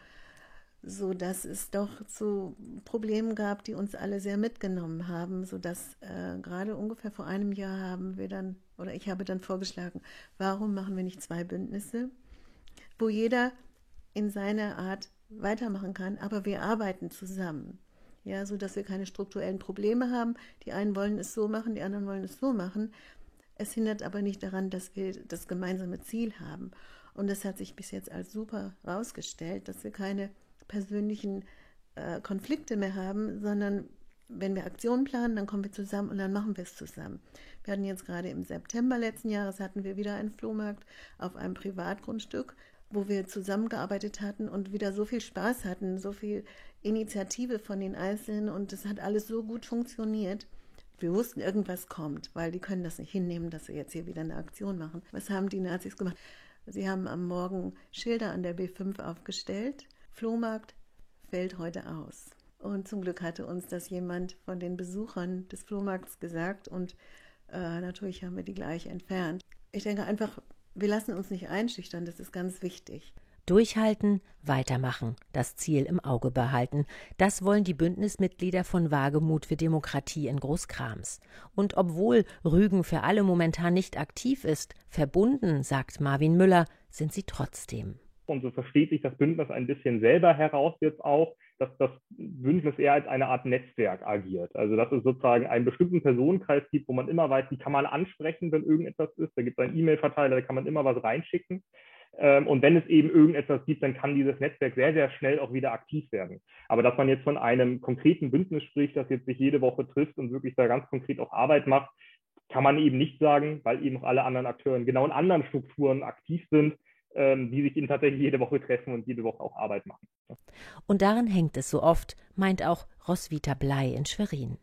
So 0.83 1.13
dass 1.13 1.45
es 1.45 1.69
doch 1.69 2.05
zu 2.07 2.55
Problemen 2.85 3.35
gab, 3.35 3.63
die 3.63 3.75
uns 3.75 3.93
alle 3.93 4.19
sehr 4.19 4.37
mitgenommen 4.37 5.07
haben, 5.07 5.45
so 5.45 5.57
dass 5.59 5.95
äh, 6.01 6.39
gerade 6.41 6.75
ungefähr 6.75 7.11
vor 7.11 7.27
einem 7.27 7.51
Jahr 7.51 7.79
haben 7.79 8.17
wir 8.17 8.27
dann, 8.27 8.55
oder 8.77 8.93
ich 8.93 9.07
habe 9.07 9.23
dann 9.23 9.39
vorgeschlagen, 9.39 10.01
warum 10.37 10.73
machen 10.73 10.97
wir 10.97 11.03
nicht 11.03 11.21
zwei 11.21 11.43
Bündnisse, 11.43 12.09
wo 12.97 13.09
jeder 13.09 13.51
in 14.13 14.29
seiner 14.29 14.77
Art 14.77 15.09
weitermachen 15.29 15.93
kann, 15.93 16.17
aber 16.17 16.45
wir 16.45 16.63
arbeiten 16.63 17.11
zusammen 17.11 17.79
ja, 18.23 18.45
so 18.45 18.57
dass 18.57 18.75
wir 18.75 18.83
keine 18.83 19.05
strukturellen 19.05 19.59
Probleme 19.59 20.11
haben. 20.11 20.35
Die 20.65 20.73
einen 20.73 20.95
wollen 20.95 21.17
es 21.17 21.33
so 21.33 21.47
machen, 21.47 21.75
die 21.75 21.81
anderen 21.81 22.05
wollen 22.05 22.23
es 22.23 22.37
so 22.37 22.53
machen. 22.53 22.93
Es 23.55 23.73
hindert 23.73 24.03
aber 24.03 24.21
nicht 24.21 24.43
daran, 24.43 24.69
dass 24.69 24.95
wir 24.95 25.13
das 25.25 25.47
gemeinsame 25.47 25.99
Ziel 26.01 26.33
haben. 26.39 26.71
Und 27.13 27.29
das 27.29 27.45
hat 27.45 27.57
sich 27.57 27.75
bis 27.75 27.91
jetzt 27.91 28.11
als 28.11 28.31
super 28.31 28.73
herausgestellt, 28.83 29.67
dass 29.67 29.83
wir 29.83 29.91
keine 29.91 30.29
persönlichen 30.71 31.43
äh, 31.95 32.21
Konflikte 32.21 32.77
mehr 32.77 32.95
haben, 32.95 33.41
sondern 33.41 33.89
wenn 34.29 34.55
wir 34.55 34.65
Aktionen 34.65 35.03
planen, 35.03 35.35
dann 35.35 35.45
kommen 35.45 35.65
wir 35.65 35.73
zusammen 35.73 36.09
und 36.09 36.17
dann 36.17 36.31
machen 36.31 36.55
wir 36.55 36.63
es 36.63 36.77
zusammen. 36.77 37.19
Wir 37.65 37.73
hatten 37.73 37.83
jetzt 37.83 38.05
gerade 38.05 38.29
im 38.29 38.43
September 38.43 38.97
letzten 38.97 39.29
Jahres 39.29 39.59
hatten 39.59 39.83
wir 39.83 39.97
wieder 39.97 40.15
einen 40.15 40.31
Flohmarkt 40.31 40.85
auf 41.17 41.35
einem 41.35 41.53
Privatgrundstück, 41.53 42.55
wo 42.89 43.09
wir 43.09 43.27
zusammengearbeitet 43.27 44.21
hatten 44.21 44.47
und 44.47 44.71
wieder 44.71 44.93
so 44.93 45.03
viel 45.03 45.19
Spaß 45.19 45.65
hatten, 45.65 45.99
so 45.99 46.13
viel 46.13 46.45
Initiative 46.81 47.59
von 47.59 47.81
den 47.81 47.95
Einzelnen 47.95 48.47
und 48.47 48.71
das 48.71 48.85
hat 48.85 49.01
alles 49.01 49.27
so 49.27 49.43
gut 49.43 49.65
funktioniert. 49.65 50.47
Wir 50.99 51.13
wussten, 51.13 51.41
irgendwas 51.41 51.87
kommt, 51.87 52.29
weil 52.33 52.51
die 52.51 52.59
können 52.59 52.83
das 52.83 52.99
nicht 52.99 53.11
hinnehmen, 53.11 53.49
dass 53.49 53.67
wir 53.67 53.75
jetzt 53.75 53.91
hier 53.91 54.05
wieder 54.05 54.21
eine 54.21 54.35
Aktion 54.35 54.77
machen. 54.77 55.01
Was 55.11 55.29
haben 55.29 55.49
die 55.49 55.59
Nazis 55.59 55.97
gemacht? 55.97 56.15
Sie 56.67 56.87
haben 56.87 57.07
am 57.07 57.25
Morgen 57.25 57.73
Schilder 57.91 58.31
an 58.31 58.43
der 58.43 58.55
B5 58.55 59.01
aufgestellt. 59.01 59.87
Flohmarkt 60.11 60.75
fällt 61.29 61.57
heute 61.57 61.87
aus. 61.87 62.29
Und 62.59 62.87
zum 62.87 63.01
Glück 63.01 63.21
hatte 63.21 63.45
uns 63.47 63.67
das 63.67 63.89
jemand 63.89 64.33
von 64.45 64.59
den 64.59 64.77
Besuchern 64.77 65.47
des 65.47 65.63
Flohmarkts 65.63 66.19
gesagt 66.19 66.67
und 66.67 66.95
äh, 67.51 67.81
natürlich 67.81 68.23
haben 68.23 68.35
wir 68.35 68.43
die 68.43 68.53
gleich 68.53 68.85
entfernt. 68.85 69.41
Ich 69.71 69.83
denke 69.83 70.03
einfach, 70.03 70.39
wir 70.75 70.87
lassen 70.87 71.13
uns 71.15 71.31
nicht 71.31 71.49
einschüchtern, 71.49 72.05
das 72.05 72.19
ist 72.19 72.31
ganz 72.31 72.61
wichtig. 72.61 73.13
Durchhalten, 73.47 74.21
weitermachen, 74.43 75.15
das 75.33 75.55
Ziel 75.55 75.83
im 75.83 75.99
Auge 75.99 76.29
behalten. 76.29 76.85
Das 77.17 77.43
wollen 77.43 77.63
die 77.63 77.73
Bündnismitglieder 77.73 78.63
von 78.63 78.91
Wagemut 78.91 79.47
für 79.47 79.57
Demokratie 79.57 80.27
in 80.27 80.39
Großkrams. 80.39 81.19
Und 81.55 81.75
obwohl 81.75 82.25
Rügen 82.45 82.83
für 82.83 83.01
alle 83.01 83.23
momentan 83.23 83.73
nicht 83.73 83.97
aktiv 83.97 84.45
ist, 84.45 84.75
verbunden, 84.87 85.63
sagt 85.63 85.99
Marvin 85.99 86.37
Müller, 86.37 86.65
sind 86.91 87.13
sie 87.13 87.23
trotzdem. 87.23 87.99
Und 88.31 88.41
so 88.41 88.51
versteht 88.51 88.89
sich 88.89 89.01
das 89.01 89.15
Bündnis 89.17 89.51
ein 89.51 89.67
bisschen 89.67 89.99
selber 89.99 90.33
heraus 90.33 90.75
jetzt 90.81 91.03
auch, 91.03 91.35
dass 91.59 91.69
das 91.77 91.91
Bündnis 92.09 92.79
eher 92.79 92.93
als 92.93 93.07
eine 93.07 93.27
Art 93.27 93.45
Netzwerk 93.45 94.01
agiert. 94.05 94.55
Also 94.55 94.75
dass 94.75 94.91
es 94.91 95.03
sozusagen 95.03 95.45
einen 95.45 95.65
bestimmten 95.65 96.01
Personenkreis 96.01 96.63
gibt, 96.71 96.87
wo 96.87 96.93
man 96.93 97.09
immer 97.09 97.29
weiß, 97.29 97.45
wie 97.49 97.57
kann 97.57 97.71
man 97.71 97.85
ansprechen, 97.85 98.51
wenn 98.51 98.63
irgendetwas 98.63 99.09
ist. 99.17 99.31
Da 99.35 99.41
gibt 99.43 99.59
es 99.59 99.63
einen 99.63 99.77
E-Mail-Verteiler, 99.77 100.37
da 100.37 100.41
kann 100.41 100.55
man 100.55 100.65
immer 100.65 100.83
was 100.85 101.03
reinschicken. 101.03 101.61
Ähm, 102.17 102.47
und 102.47 102.61
wenn 102.61 102.77
es 102.77 102.85
eben 102.87 103.09
irgendetwas 103.09 103.65
gibt, 103.65 103.83
dann 103.83 103.95
kann 103.95 104.15
dieses 104.15 104.39
Netzwerk 104.39 104.75
sehr, 104.75 104.93
sehr 104.93 105.09
schnell 105.11 105.39
auch 105.39 105.53
wieder 105.53 105.71
aktiv 105.71 106.11
werden. 106.11 106.41
Aber 106.67 106.83
dass 106.83 106.97
man 106.97 107.09
jetzt 107.09 107.23
von 107.23 107.37
einem 107.37 107.81
konkreten 107.81 108.31
Bündnis 108.31 108.63
spricht, 108.63 108.95
das 108.95 109.09
jetzt 109.09 109.25
sich 109.25 109.37
jede 109.37 109.61
Woche 109.61 109.87
trifft 109.87 110.17
und 110.17 110.31
wirklich 110.31 110.55
da 110.55 110.67
ganz 110.67 110.87
konkret 110.87 111.19
auch 111.19 111.31
Arbeit 111.31 111.67
macht, 111.67 111.89
kann 112.49 112.63
man 112.63 112.77
eben 112.79 112.97
nicht 112.97 113.19
sagen, 113.19 113.61
weil 113.63 113.85
eben 113.85 113.97
auch 113.97 114.03
alle 114.03 114.23
anderen 114.23 114.45
Akteure 114.45 114.79
genau 114.81 115.05
in 115.05 115.11
anderen 115.11 115.43
Strukturen 115.45 116.03
aktiv 116.03 116.45
sind, 116.51 116.75
die 117.15 117.61
sich 117.61 117.75
eben 117.75 117.87
tatsächlich 117.87 118.21
jede 118.21 118.39
Woche 118.39 118.59
treffen 118.59 118.93
und 118.93 119.05
jede 119.07 119.23
Woche 119.23 119.41
auch 119.41 119.55
Arbeit 119.55 119.85
machen. 119.85 120.07
Und 120.87 121.01
darin 121.01 121.27
hängt 121.27 121.57
es 121.57 121.69
so 121.69 121.83
oft, 121.83 122.15
meint 122.35 122.65
auch 122.65 122.87
Roswitha 123.07 123.53
Blei 123.53 123.89
in 123.89 124.05
Schwerin. 124.05 124.57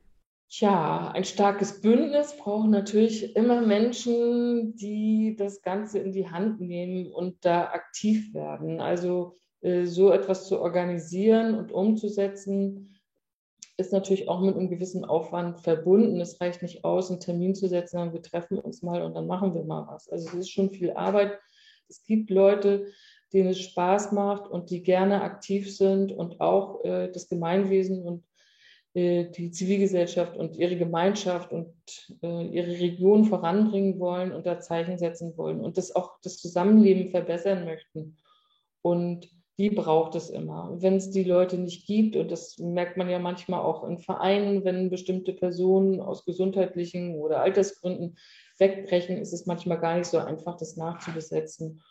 Tja, 0.50 1.10
ein 1.12 1.24
starkes 1.24 1.82
Bündnis 1.82 2.34
braucht 2.38 2.70
natürlich 2.70 3.36
immer 3.36 3.60
Menschen, 3.60 4.74
die 4.76 5.36
das 5.38 5.60
Ganze 5.60 5.98
in 5.98 6.12
die 6.12 6.30
Hand 6.30 6.58
nehmen 6.58 7.12
und 7.12 7.44
da 7.44 7.64
aktiv 7.64 8.32
werden. 8.32 8.80
Also 8.80 9.36
äh, 9.60 9.84
so 9.84 10.10
etwas 10.10 10.48
zu 10.48 10.58
organisieren 10.60 11.54
und 11.54 11.70
umzusetzen, 11.70 12.98
ist 13.76 13.92
natürlich 13.92 14.28
auch 14.28 14.40
mit 14.40 14.56
einem 14.56 14.70
gewissen 14.70 15.04
Aufwand 15.04 15.60
verbunden. 15.60 16.20
Es 16.20 16.40
reicht 16.40 16.62
nicht 16.62 16.82
aus, 16.82 17.10
einen 17.10 17.20
Termin 17.20 17.54
zu 17.54 17.68
setzen, 17.68 17.98
sondern 17.98 18.14
wir 18.14 18.22
treffen 18.22 18.58
uns 18.58 18.82
mal 18.82 19.02
und 19.02 19.14
dann 19.14 19.26
machen 19.26 19.54
wir 19.54 19.64
mal 19.64 19.86
was. 19.86 20.08
Also 20.08 20.28
es 20.28 20.34
ist 20.34 20.50
schon 20.50 20.70
viel 20.70 20.92
Arbeit. 20.92 21.38
Es 21.88 22.04
gibt 22.04 22.30
Leute, 22.30 22.86
denen 23.32 23.50
es 23.50 23.60
Spaß 23.60 24.12
macht 24.12 24.48
und 24.48 24.70
die 24.70 24.82
gerne 24.82 25.22
aktiv 25.22 25.74
sind 25.74 26.12
und 26.12 26.40
auch 26.40 26.84
äh, 26.84 27.10
das 27.10 27.28
Gemeinwesen 27.28 28.02
und 28.02 28.24
äh, 28.94 29.30
die 29.30 29.50
Zivilgesellschaft 29.50 30.36
und 30.36 30.56
ihre 30.56 30.76
Gemeinschaft 30.76 31.52
und 31.52 31.72
äh, 32.22 32.46
ihre 32.46 32.80
Region 32.80 33.26
voranbringen 33.26 33.98
wollen 33.98 34.32
und 34.32 34.46
da 34.46 34.60
Zeichen 34.60 34.98
setzen 34.98 35.36
wollen 35.36 35.60
und 35.60 35.76
das 35.76 35.94
auch 35.94 36.18
das 36.22 36.38
Zusammenleben 36.38 37.10
verbessern 37.10 37.64
möchten. 37.64 38.16
Und 38.82 39.28
die 39.58 39.70
braucht 39.70 40.14
es 40.14 40.30
immer. 40.30 40.76
Wenn 40.78 40.96
es 40.96 41.10
die 41.10 41.24
Leute 41.24 41.58
nicht 41.58 41.86
gibt, 41.86 42.16
und 42.16 42.30
das 42.30 42.58
merkt 42.58 42.96
man 42.96 43.10
ja 43.10 43.18
manchmal 43.18 43.60
auch 43.60 43.84
in 43.84 43.98
Vereinen, 43.98 44.64
wenn 44.64 44.88
bestimmte 44.88 45.32
Personen 45.32 46.00
aus 46.00 46.24
gesundheitlichen 46.24 47.16
oder 47.16 47.40
Altersgründen 47.40 48.16
wegbrechen, 48.58 49.16
ist 49.18 49.32
es 49.32 49.46
manchmal 49.46 49.78
gar 49.78 49.96
nicht 49.96 50.06
so 50.06 50.18
einfach, 50.18 50.56
das 50.56 50.76
nachzubesetzen. 50.76 51.82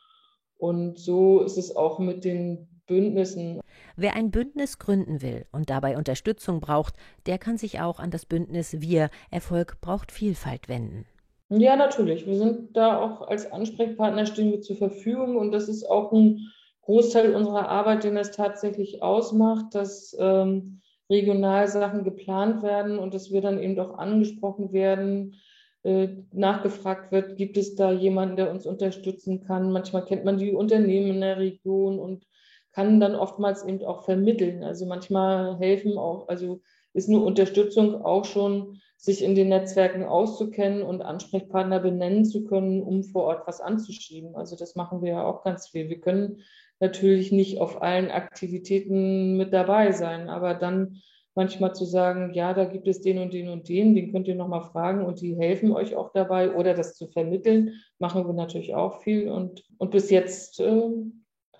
Und 0.58 0.98
so 0.98 1.42
ist 1.42 1.58
es 1.58 1.76
auch 1.76 2.00
mit 2.00 2.24
den 2.24 2.68
Bündnissen. 2.88 3.60
Wer 3.96 4.16
ein 4.16 4.32
Bündnis 4.32 4.80
gründen 4.80 5.22
will 5.22 5.46
und 5.52 5.70
dabei 5.70 5.98
Unterstützung 5.98 6.60
braucht, 6.60 6.96
der 7.26 7.38
kann 7.38 7.58
sich 7.58 7.80
auch 7.80 8.00
an 8.00 8.12
das 8.12 8.26
Bündnis 8.26 8.82
Wir 8.82 9.10
Erfolg 9.30 9.80
braucht 9.82 10.12
Vielfalt 10.12 10.68
wenden. 10.68 11.06
Ja, 11.50 11.76
natürlich. 11.76 12.26
Wir 12.26 12.38
sind 12.38 12.76
da 12.76 13.00
auch 13.00 13.28
als 13.28 13.52
Ansprechpartner 13.52 14.26
stehen 14.26 14.52
wir 14.52 14.62
zur 14.62 14.76
Verfügung 14.76 15.38
und 15.38 15.52
das 15.52 15.70
ist 15.70 15.86
auch 15.86 16.12
ein 16.12 16.52
Großteil 16.82 17.36
unserer 17.36 17.70
Arbeit, 17.70 18.04
den 18.04 18.18
es 18.18 18.32
tatsächlich 18.32 19.02
ausmacht, 19.02 19.76
dass 19.76 20.16
ähm, 20.20 20.82
Regionalsachen 21.10 22.04
geplant 22.04 22.64
werden 22.64 23.00
und 23.00 23.14
dass 23.14 23.32
wir 23.32 23.42
dann 23.42 23.60
eben 23.60 23.80
auch 23.80 23.98
angesprochen 23.98 24.74
werden, 24.74 25.36
nachgefragt 25.84 27.12
wird, 27.12 27.38
gibt 27.38 27.56
es 27.56 27.76
da 27.76 27.92
jemanden, 27.92 28.36
der 28.36 28.52
uns 28.52 28.66
unterstützen 28.66 29.42
kann. 29.46 29.72
Manchmal 29.72 30.04
kennt 30.04 30.26
man 30.26 30.38
die 30.38 30.52
Unternehmen 30.52 31.08
in 31.08 31.22
der 31.22 31.38
Region 31.38 32.00
und 32.00 32.26
kann 32.74 33.00
dann 33.00 33.16
oftmals 33.16 33.66
eben 33.66 33.84
auch 33.86 34.04
vermitteln. 34.04 34.64
Also 34.64 34.86
manchmal 34.86 35.58
helfen 35.60 35.98
auch, 35.98 36.28
also 36.28 36.62
ist 36.94 37.10
eine 37.10 37.20
Unterstützung 37.20 38.04
auch 38.04 38.26
schon, 38.26 38.80
sich 38.98 39.24
in 39.24 39.36
den 39.36 39.50
Netzwerken 39.50 40.04
auszukennen 40.04 40.82
und 40.82 41.02
Ansprechpartner 41.02 41.80
benennen 41.80 42.26
zu 42.26 42.44
können, 42.46 42.82
um 42.82 43.04
vor 43.04 43.24
Ort 43.26 43.48
was 43.48 43.62
anzuschieben. 43.62 44.36
Also 44.36 44.56
das 44.56 44.76
machen 44.76 45.02
wir 45.02 45.12
ja 45.12 45.24
auch 45.24 45.44
ganz 45.44 45.70
viel. 45.70 45.88
Wir 45.90 46.02
können 46.02 46.42
natürlich 46.80 47.32
nicht 47.32 47.60
auf 47.60 47.82
allen 47.82 48.12
Aktivitäten 48.12 49.38
mit 49.38 49.54
dabei 49.54 49.92
sein, 49.92 50.30
aber 50.30 50.56
dann 50.56 51.02
manchmal 51.38 51.76
zu 51.76 51.86
sagen, 51.86 52.34
ja, 52.34 52.54
da 52.54 52.66
gibt 52.66 52.88
es 52.88 53.00
den 53.02 53.20
und 53.20 53.32
den 53.32 53.48
und 53.48 53.70
den, 53.70 53.94
den 53.94 54.12
könnt 54.12 54.28
ihr 54.28 54.36
nochmal 54.36 54.64
fragen 54.64 55.06
und 55.06 55.22
die 55.22 55.38
helfen 55.38 55.72
euch 55.72 55.96
auch 55.96 56.12
dabei 56.12 56.54
oder 56.54 56.74
das 56.74 56.96
zu 56.96 57.08
vermitteln, 57.08 57.76
machen 58.00 58.26
wir 58.26 58.34
natürlich 58.34 58.74
auch 58.74 59.02
viel 59.02 59.30
und, 59.30 59.64
und 59.78 59.92
bis 59.92 60.10
jetzt 60.10 60.60
äh, 60.60 60.92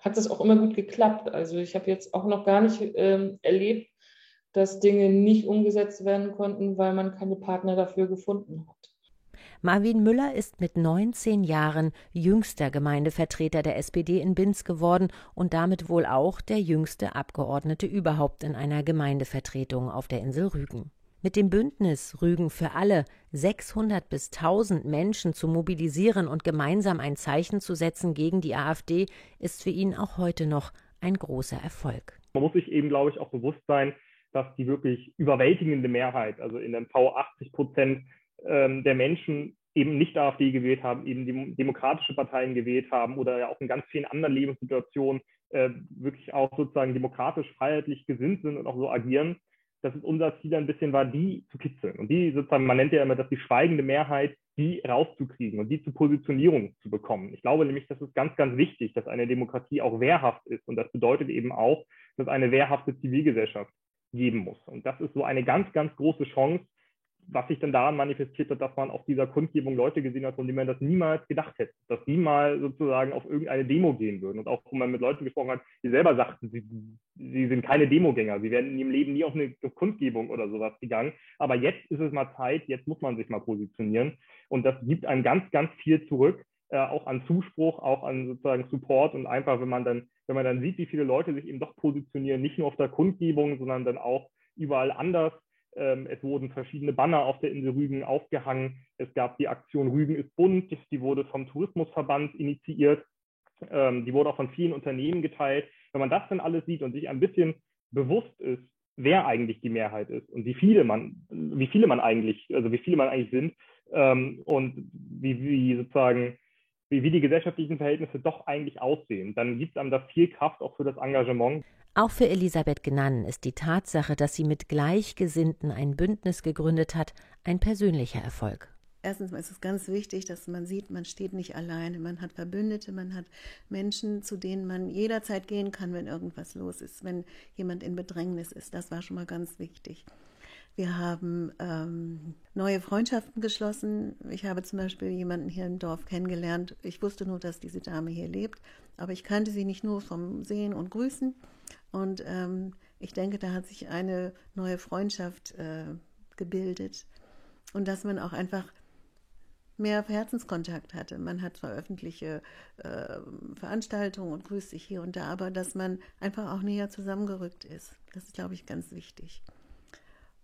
hat 0.00 0.16
das 0.16 0.28
auch 0.28 0.40
immer 0.40 0.56
gut 0.56 0.74
geklappt. 0.74 1.32
Also 1.32 1.58
ich 1.58 1.76
habe 1.76 1.86
jetzt 1.86 2.12
auch 2.12 2.26
noch 2.26 2.44
gar 2.44 2.60
nicht 2.60 2.82
ähm, 2.96 3.38
erlebt, 3.42 3.88
dass 4.52 4.80
Dinge 4.80 5.10
nicht 5.10 5.46
umgesetzt 5.46 6.04
werden 6.04 6.32
konnten, 6.32 6.76
weil 6.76 6.92
man 6.92 7.14
keine 7.14 7.36
Partner 7.36 7.76
dafür 7.76 8.08
gefunden 8.08 8.66
hat. 8.68 8.77
Marvin 9.60 10.04
Müller 10.04 10.34
ist 10.34 10.60
mit 10.60 10.76
19 10.76 11.42
Jahren 11.42 11.90
jüngster 12.12 12.70
Gemeindevertreter 12.70 13.60
der 13.64 13.76
SPD 13.76 14.20
in 14.20 14.36
Binz 14.36 14.62
geworden 14.62 15.08
und 15.34 15.52
damit 15.52 15.88
wohl 15.88 16.06
auch 16.06 16.40
der 16.40 16.60
jüngste 16.60 17.16
Abgeordnete 17.16 17.84
überhaupt 17.84 18.44
in 18.44 18.54
einer 18.54 18.84
Gemeindevertretung 18.84 19.90
auf 19.90 20.06
der 20.06 20.20
Insel 20.20 20.46
Rügen. 20.46 20.92
Mit 21.22 21.34
dem 21.34 21.50
Bündnis 21.50 22.22
Rügen 22.22 22.50
für 22.50 22.76
alle 22.76 23.04
600 23.32 24.08
bis 24.08 24.30
1000 24.30 24.84
Menschen 24.84 25.32
zu 25.32 25.48
mobilisieren 25.48 26.28
und 26.28 26.44
gemeinsam 26.44 27.00
ein 27.00 27.16
Zeichen 27.16 27.60
zu 27.60 27.74
setzen 27.74 28.14
gegen 28.14 28.40
die 28.40 28.54
AfD 28.54 29.06
ist 29.40 29.64
für 29.64 29.70
ihn 29.70 29.92
auch 29.92 30.18
heute 30.18 30.46
noch 30.46 30.72
ein 31.00 31.14
großer 31.14 31.60
Erfolg. 31.60 32.20
Man 32.32 32.44
muss 32.44 32.52
sich 32.52 32.70
eben, 32.70 32.90
glaube 32.90 33.10
ich, 33.10 33.18
auch 33.18 33.30
bewusst 33.30 33.66
sein, 33.66 33.92
dass 34.30 34.46
die 34.54 34.68
wirklich 34.68 35.12
überwältigende 35.16 35.88
Mehrheit, 35.88 36.40
also 36.40 36.58
in 36.58 36.76
MV 36.76 36.94
80 36.94 37.50
Prozent 37.50 38.04
ähm, 38.46 38.84
der 38.84 38.94
Menschen 38.94 39.56
eben 39.74 39.98
nicht 39.98 40.16
AfD 40.16 40.50
gewählt 40.50 40.82
haben, 40.82 41.06
eben 41.06 41.56
demokratische 41.56 42.14
Parteien 42.14 42.54
gewählt 42.54 42.90
haben 42.90 43.16
oder 43.16 43.38
ja 43.38 43.48
auch 43.48 43.60
in 43.60 43.68
ganz 43.68 43.84
vielen 43.90 44.06
anderen 44.06 44.34
Lebenssituationen 44.34 45.22
äh, 45.50 45.70
wirklich 45.90 46.34
auch 46.34 46.50
sozusagen 46.56 46.94
demokratisch, 46.94 47.46
freiheitlich 47.56 48.06
gesinnt 48.06 48.42
sind 48.42 48.56
und 48.56 48.66
auch 48.66 48.76
so 48.76 48.90
agieren, 48.90 49.36
dass 49.82 49.94
es 49.94 50.02
unser 50.02 50.40
Ziel 50.40 50.54
ein 50.54 50.66
bisschen 50.66 50.92
war, 50.92 51.04
die 51.04 51.44
zu 51.50 51.58
kitzeln. 51.58 51.96
Und 51.98 52.08
die 52.08 52.32
sozusagen, 52.32 52.66
man 52.66 52.76
nennt 52.76 52.92
ja 52.92 53.02
immer 53.02 53.14
das 53.14 53.28
die 53.28 53.36
schweigende 53.36 53.82
Mehrheit, 53.82 54.36
die 54.56 54.80
rauszukriegen 54.80 55.60
und 55.60 55.68
die 55.68 55.82
zu 55.82 55.92
Positionierung 55.92 56.74
zu 56.82 56.90
bekommen. 56.90 57.32
Ich 57.32 57.42
glaube 57.42 57.64
nämlich, 57.64 57.86
das 57.86 58.00
ist 58.00 58.12
ganz, 58.14 58.34
ganz 58.34 58.56
wichtig, 58.56 58.92
dass 58.94 59.06
eine 59.06 59.28
Demokratie 59.28 59.80
auch 59.80 60.00
wehrhaft 60.00 60.44
ist. 60.46 60.66
Und 60.66 60.74
das 60.74 60.90
bedeutet 60.90 61.28
eben 61.28 61.52
auch, 61.52 61.84
dass 62.16 62.26
eine 62.26 62.50
wehrhafte 62.50 62.98
Zivilgesellschaft 63.00 63.72
geben 64.12 64.38
muss. 64.38 64.58
Und 64.66 64.84
das 64.84 65.00
ist 65.00 65.14
so 65.14 65.22
eine 65.22 65.44
ganz, 65.44 65.72
ganz 65.72 65.94
große 65.94 66.24
Chance, 66.24 66.64
was 67.30 67.46
sich 67.48 67.58
dann 67.58 67.72
daran 67.72 67.96
manifestiert 67.96 68.50
hat, 68.50 68.60
dass 68.60 68.74
man 68.76 68.90
auf 68.90 69.04
dieser 69.04 69.26
Kundgebung 69.26 69.76
Leute 69.76 70.02
gesehen 70.02 70.24
hat, 70.24 70.36
von 70.36 70.46
denen 70.46 70.56
man 70.56 70.66
das 70.66 70.80
niemals 70.80 71.26
gedacht 71.28 71.58
hätte, 71.58 71.72
dass 71.88 72.02
die 72.06 72.16
mal 72.16 72.58
sozusagen 72.58 73.12
auf 73.12 73.24
irgendeine 73.26 73.64
Demo 73.64 73.94
gehen 73.94 74.22
würden. 74.22 74.38
Und 74.38 74.48
auch, 74.48 74.62
wo 74.70 74.76
man 74.76 74.90
mit 74.90 75.00
Leuten 75.00 75.24
gesprochen 75.24 75.50
hat, 75.50 75.60
die 75.82 75.90
selber 75.90 76.16
sagten, 76.16 76.48
sie, 76.50 76.64
sie 77.16 77.48
sind 77.48 77.62
keine 77.62 77.86
Demogänger, 77.86 78.40
sie 78.40 78.50
werden 78.50 78.70
in 78.70 78.78
ihrem 78.78 78.90
Leben 78.90 79.12
nie 79.12 79.24
auf 79.24 79.34
eine 79.34 79.50
Kundgebung 79.74 80.30
oder 80.30 80.48
sowas 80.48 80.72
gegangen. 80.80 81.12
Aber 81.38 81.54
jetzt 81.54 81.84
ist 81.90 82.00
es 82.00 82.12
mal 82.12 82.32
Zeit, 82.36 82.66
jetzt 82.66 82.88
muss 82.88 83.00
man 83.02 83.16
sich 83.16 83.28
mal 83.28 83.40
positionieren. 83.40 84.16
Und 84.48 84.64
das 84.64 84.76
gibt 84.82 85.04
einem 85.04 85.22
ganz, 85.22 85.50
ganz 85.50 85.70
viel 85.82 86.06
zurück, 86.08 86.42
äh, 86.70 86.78
auch 86.78 87.06
an 87.06 87.22
Zuspruch, 87.26 87.78
auch 87.78 88.04
an 88.04 88.26
sozusagen 88.26 88.68
Support 88.70 89.14
und 89.14 89.26
einfach, 89.26 89.60
wenn 89.60 89.68
man 89.68 89.84
dann, 89.84 90.08
wenn 90.26 90.36
man 90.36 90.44
dann 90.44 90.60
sieht, 90.60 90.78
wie 90.78 90.86
viele 90.86 91.04
Leute 91.04 91.34
sich 91.34 91.46
eben 91.46 91.60
doch 91.60 91.74
positionieren, 91.76 92.40
nicht 92.40 92.58
nur 92.58 92.68
auf 92.68 92.76
der 92.76 92.88
Kundgebung, 92.88 93.58
sondern 93.58 93.84
dann 93.84 93.98
auch 93.98 94.28
überall 94.56 94.90
anders 94.90 95.32
es 95.76 96.22
wurden 96.22 96.50
verschiedene 96.50 96.92
Banner 96.92 97.20
auf 97.20 97.38
der 97.40 97.52
Insel 97.52 97.70
Rügen 97.70 98.02
aufgehangen. 98.02 98.76
Es 98.96 99.12
gab 99.14 99.38
die 99.38 99.48
Aktion 99.48 99.88
Rügen 99.88 100.16
ist 100.16 100.34
bunt, 100.34 100.70
die 100.90 101.00
wurde 101.00 101.24
vom 101.26 101.46
Tourismusverband 101.46 102.34
initiiert. 102.34 103.04
Ähm, 103.70 104.04
die 104.04 104.12
wurde 104.12 104.30
auch 104.30 104.36
von 104.36 104.50
vielen 104.50 104.72
Unternehmen 104.72 105.22
geteilt. 105.22 105.66
Wenn 105.92 106.00
man 106.00 106.10
das 106.10 106.22
dann 106.28 106.40
alles 106.40 106.64
sieht 106.66 106.82
und 106.82 106.92
sich 106.92 107.08
ein 107.08 107.20
bisschen 107.20 107.54
bewusst 107.90 108.40
ist, 108.40 108.62
wer 108.96 109.26
eigentlich 109.26 109.60
die 109.60 109.70
Mehrheit 109.70 110.10
ist 110.10 110.28
und 110.30 110.44
wie 110.44 110.54
viele 110.54 110.84
man, 110.84 111.26
wie 111.30 111.68
viele 111.68 111.86
man 111.86 112.00
eigentlich, 112.00 112.46
also 112.52 112.72
wie 112.72 112.78
viele 112.78 112.96
man 112.96 113.08
eigentlich 113.08 113.30
sind 113.30 113.54
ähm, 113.92 114.42
und 114.44 114.90
wie, 114.92 115.40
wie 115.40 115.76
sozusagen 115.76 116.36
wie, 116.90 117.02
wie 117.02 117.10
die 117.10 117.20
gesellschaftlichen 117.20 117.78
Verhältnisse 117.78 118.18
doch 118.18 118.46
eigentlich 118.46 118.80
aussehen, 118.80 119.34
dann 119.34 119.58
gibt 119.58 119.76
es 119.76 119.80
einem 119.80 119.90
da 119.90 120.00
viel 120.12 120.28
Kraft 120.28 120.60
auch 120.60 120.76
für 120.76 120.84
das 120.84 120.96
Engagement. 120.96 121.64
Auch 121.94 122.10
für 122.10 122.28
Elisabeth 122.28 122.82
Gnann 122.82 123.24
ist 123.24 123.44
die 123.44 123.52
Tatsache, 123.52 124.14
dass 124.14 124.34
sie 124.34 124.44
mit 124.44 124.68
Gleichgesinnten 124.68 125.70
ein 125.70 125.96
Bündnis 125.96 126.42
gegründet 126.42 126.94
hat, 126.94 127.12
ein 127.44 127.58
persönlicher 127.58 128.20
Erfolg. 128.20 128.72
Erstens 129.02 129.32
ist 129.32 129.50
es 129.50 129.60
ganz 129.60 129.88
wichtig, 129.88 130.24
dass 130.24 130.48
man 130.48 130.66
sieht, 130.66 130.90
man 130.90 131.04
steht 131.04 131.32
nicht 131.32 131.54
alleine. 131.54 131.98
Man 131.98 132.20
hat 132.20 132.32
Verbündete, 132.32 132.92
man 132.92 133.14
hat 133.14 133.26
Menschen, 133.68 134.22
zu 134.22 134.36
denen 134.36 134.66
man 134.66 134.90
jederzeit 134.90 135.46
gehen 135.46 135.70
kann, 135.70 135.92
wenn 135.92 136.08
irgendwas 136.08 136.54
los 136.54 136.80
ist, 136.80 137.04
wenn 137.04 137.24
jemand 137.54 137.82
in 137.82 137.94
Bedrängnis 137.94 138.50
ist. 138.50 138.74
Das 138.74 138.90
war 138.90 139.00
schon 139.00 139.14
mal 139.14 139.26
ganz 139.26 139.58
wichtig. 139.58 140.04
Wir 140.78 140.96
haben 140.96 141.50
ähm, 141.58 142.36
neue 142.54 142.80
Freundschaften 142.80 143.42
geschlossen. 143.42 144.14
Ich 144.30 144.44
habe 144.44 144.62
zum 144.62 144.78
Beispiel 144.78 145.08
jemanden 145.08 145.48
hier 145.48 145.66
im 145.66 145.80
Dorf 145.80 146.04
kennengelernt. 146.04 146.76
Ich 146.82 147.02
wusste 147.02 147.26
nur, 147.26 147.40
dass 147.40 147.58
diese 147.58 147.80
Dame 147.80 148.12
hier 148.12 148.28
lebt, 148.28 148.62
aber 148.96 149.10
ich 149.10 149.24
kannte 149.24 149.50
sie 149.50 149.64
nicht 149.64 149.82
nur 149.82 150.00
vom 150.00 150.44
Sehen 150.44 150.72
und 150.72 150.90
Grüßen. 150.90 151.34
Und 151.90 152.22
ähm, 152.24 152.74
ich 153.00 153.12
denke, 153.12 153.40
da 153.40 153.50
hat 153.50 153.66
sich 153.66 153.88
eine 153.88 154.32
neue 154.54 154.78
Freundschaft 154.78 155.50
äh, 155.56 155.86
gebildet 156.36 157.06
und 157.72 157.88
dass 157.88 158.04
man 158.04 158.20
auch 158.20 158.32
einfach 158.32 158.72
mehr 159.78 160.04
Herzenskontakt 160.06 160.94
hatte. 160.94 161.18
Man 161.18 161.42
hat 161.42 161.56
zwar 161.56 161.72
öffentliche 161.72 162.40
äh, 162.76 163.18
Veranstaltungen 163.56 164.32
und 164.32 164.44
grüßt 164.44 164.70
sich 164.70 164.84
hier 164.84 165.02
und 165.02 165.16
da, 165.16 165.24
aber 165.24 165.50
dass 165.50 165.74
man 165.74 165.98
einfach 166.20 166.52
auch 166.52 166.62
näher 166.62 166.88
zusammengerückt 166.88 167.64
ist. 167.64 167.96
Das 168.14 168.22
ist, 168.22 168.34
glaube 168.34 168.54
ich, 168.54 168.64
ganz 168.64 168.92
wichtig. 168.92 169.42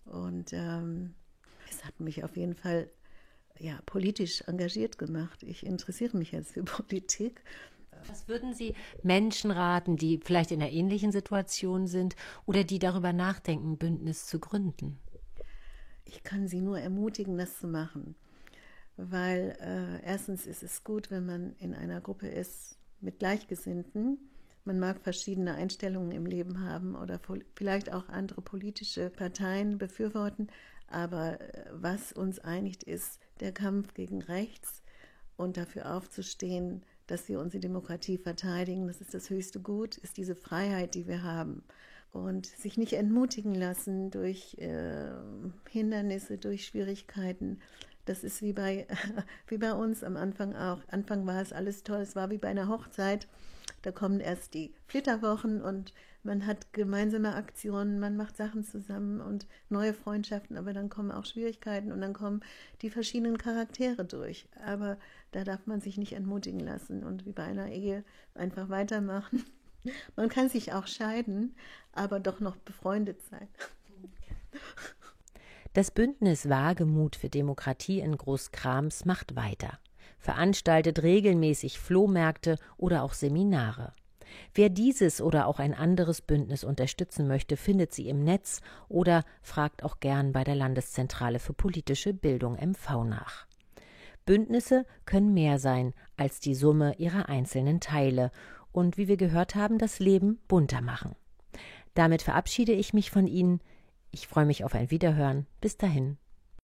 Und 0.04 0.52
ähm, 0.52 1.14
es 1.70 1.84
hat 1.84 1.98
mich 2.00 2.24
auf 2.24 2.36
jeden 2.36 2.54
Fall 2.54 2.90
ja, 3.58 3.78
politisch 3.86 4.42
engagiert 4.42 4.98
gemacht. 4.98 5.42
Ich 5.42 5.64
interessiere 5.64 6.16
mich 6.16 6.32
jetzt 6.32 6.52
für 6.52 6.62
Politik 6.64 7.42
was 8.08 8.28
würden 8.28 8.54
Sie 8.54 8.74
Menschen 9.02 9.50
raten, 9.50 9.96
die 9.96 10.20
vielleicht 10.22 10.50
in 10.50 10.62
einer 10.62 10.70
ähnlichen 10.70 11.12
Situation 11.12 11.86
sind 11.86 12.16
oder 12.46 12.64
die 12.64 12.78
darüber 12.78 13.12
nachdenken, 13.12 13.72
ein 13.72 13.78
Bündnis 13.78 14.26
zu 14.26 14.38
gründen? 14.38 14.98
Ich 16.04 16.22
kann 16.22 16.48
Sie 16.48 16.60
nur 16.60 16.78
ermutigen, 16.78 17.38
das 17.38 17.58
zu 17.58 17.66
machen. 17.66 18.14
Weil 18.96 19.56
äh, 19.60 20.04
erstens 20.04 20.46
ist 20.46 20.62
es 20.62 20.84
gut, 20.84 21.10
wenn 21.10 21.26
man 21.26 21.54
in 21.56 21.74
einer 21.74 22.00
Gruppe 22.00 22.28
ist 22.28 22.78
mit 23.00 23.18
Gleichgesinnten. 23.18 24.18
Man 24.64 24.78
mag 24.78 25.00
verschiedene 25.02 25.54
Einstellungen 25.54 26.12
im 26.12 26.24
Leben 26.24 26.60
haben 26.60 26.94
oder 26.94 27.20
vielleicht 27.54 27.92
auch 27.92 28.08
andere 28.08 28.40
politische 28.40 29.10
Parteien 29.10 29.76
befürworten. 29.76 30.48
Aber 30.88 31.40
äh, 31.40 31.66
was 31.72 32.12
uns 32.12 32.38
einigt, 32.38 32.82
ist 32.82 33.20
der 33.40 33.52
Kampf 33.52 33.94
gegen 33.94 34.22
rechts 34.22 34.82
und 35.36 35.56
dafür 35.56 35.94
aufzustehen, 35.94 36.82
dass 37.06 37.28
wir 37.28 37.40
unsere 37.40 37.60
Demokratie 37.60 38.16
verteidigen. 38.16 38.86
Das 38.86 39.00
ist 39.00 39.12
das 39.12 39.28
höchste 39.28 39.60
Gut, 39.60 39.98
ist 39.98 40.16
diese 40.16 40.34
Freiheit, 40.34 40.94
die 40.94 41.06
wir 41.06 41.22
haben. 41.22 41.62
Und 42.12 42.46
sich 42.46 42.78
nicht 42.78 42.92
entmutigen 42.92 43.54
lassen 43.54 44.10
durch 44.10 44.56
äh, 44.58 45.10
Hindernisse, 45.68 46.38
durch 46.38 46.64
Schwierigkeiten. 46.64 47.60
Das 48.04 48.22
ist 48.22 48.40
wie 48.40 48.52
bei, 48.52 48.86
wie 49.48 49.58
bei 49.58 49.72
uns 49.72 50.04
am 50.04 50.16
Anfang 50.16 50.54
auch. 50.54 50.80
Anfang 50.88 51.26
war 51.26 51.42
es 51.42 51.52
alles 51.52 51.82
toll. 51.82 52.00
Es 52.00 52.16
war 52.16 52.30
wie 52.30 52.38
bei 52.38 52.48
einer 52.48 52.68
Hochzeit. 52.68 53.26
Da 53.84 53.92
kommen 53.92 54.18
erst 54.18 54.54
die 54.54 54.72
Flitterwochen 54.86 55.60
und 55.60 55.92
man 56.22 56.46
hat 56.46 56.72
gemeinsame 56.72 57.34
Aktionen, 57.34 58.00
man 58.00 58.16
macht 58.16 58.34
Sachen 58.34 58.64
zusammen 58.64 59.20
und 59.20 59.46
neue 59.68 59.92
Freundschaften, 59.92 60.56
aber 60.56 60.72
dann 60.72 60.88
kommen 60.88 61.12
auch 61.12 61.26
Schwierigkeiten 61.26 61.92
und 61.92 62.00
dann 62.00 62.14
kommen 62.14 62.40
die 62.80 62.88
verschiedenen 62.88 63.36
Charaktere 63.36 64.06
durch. 64.06 64.48
Aber 64.64 64.96
da 65.32 65.44
darf 65.44 65.66
man 65.66 65.82
sich 65.82 65.98
nicht 65.98 66.14
entmutigen 66.14 66.60
lassen 66.60 67.04
und 67.04 67.26
wie 67.26 67.32
bei 67.32 67.44
einer 67.44 67.68
Ehe 67.68 68.04
einfach 68.34 68.70
weitermachen. 68.70 69.44
Man 70.16 70.30
kann 70.30 70.48
sich 70.48 70.72
auch 70.72 70.86
scheiden, 70.86 71.54
aber 71.92 72.20
doch 72.20 72.40
noch 72.40 72.56
befreundet 72.56 73.20
sein. 73.28 73.48
Das 75.74 75.90
Bündnis 75.90 76.48
Wagemut 76.48 77.16
für 77.16 77.28
Demokratie 77.28 78.00
in 78.00 78.16
Großkrams 78.16 79.04
macht 79.04 79.36
weiter, 79.36 79.78
veranstaltet 80.24 81.02
regelmäßig 81.02 81.78
Flohmärkte 81.78 82.56
oder 82.78 83.02
auch 83.02 83.12
Seminare. 83.12 83.92
Wer 84.54 84.70
dieses 84.70 85.20
oder 85.20 85.46
auch 85.46 85.58
ein 85.58 85.74
anderes 85.74 86.22
Bündnis 86.22 86.64
unterstützen 86.64 87.28
möchte, 87.28 87.56
findet 87.58 87.92
sie 87.92 88.08
im 88.08 88.24
Netz 88.24 88.62
oder 88.88 89.22
fragt 89.42 89.84
auch 89.84 90.00
gern 90.00 90.32
bei 90.32 90.42
der 90.42 90.54
Landeszentrale 90.54 91.38
für 91.38 91.52
politische 91.52 92.14
Bildung 92.14 92.54
MV 92.54 93.04
nach. 93.04 93.46
Bündnisse 94.24 94.86
können 95.04 95.34
mehr 95.34 95.58
sein 95.58 95.92
als 96.16 96.40
die 96.40 96.54
Summe 96.54 96.94
ihrer 96.96 97.28
einzelnen 97.28 97.80
Teile 97.80 98.30
und 98.72 98.96
wie 98.96 99.06
wir 99.08 99.18
gehört 99.18 99.54
haben, 99.54 99.76
das 99.76 99.98
Leben 99.98 100.40
bunter 100.48 100.80
machen. 100.80 101.14
Damit 101.92 102.22
verabschiede 102.22 102.72
ich 102.72 102.94
mich 102.94 103.10
von 103.10 103.26
Ihnen. 103.26 103.60
Ich 104.10 104.26
freue 104.26 104.46
mich 104.46 104.64
auf 104.64 104.74
ein 104.74 104.90
Wiederhören. 104.90 105.46
Bis 105.60 105.76
dahin. 105.76 106.16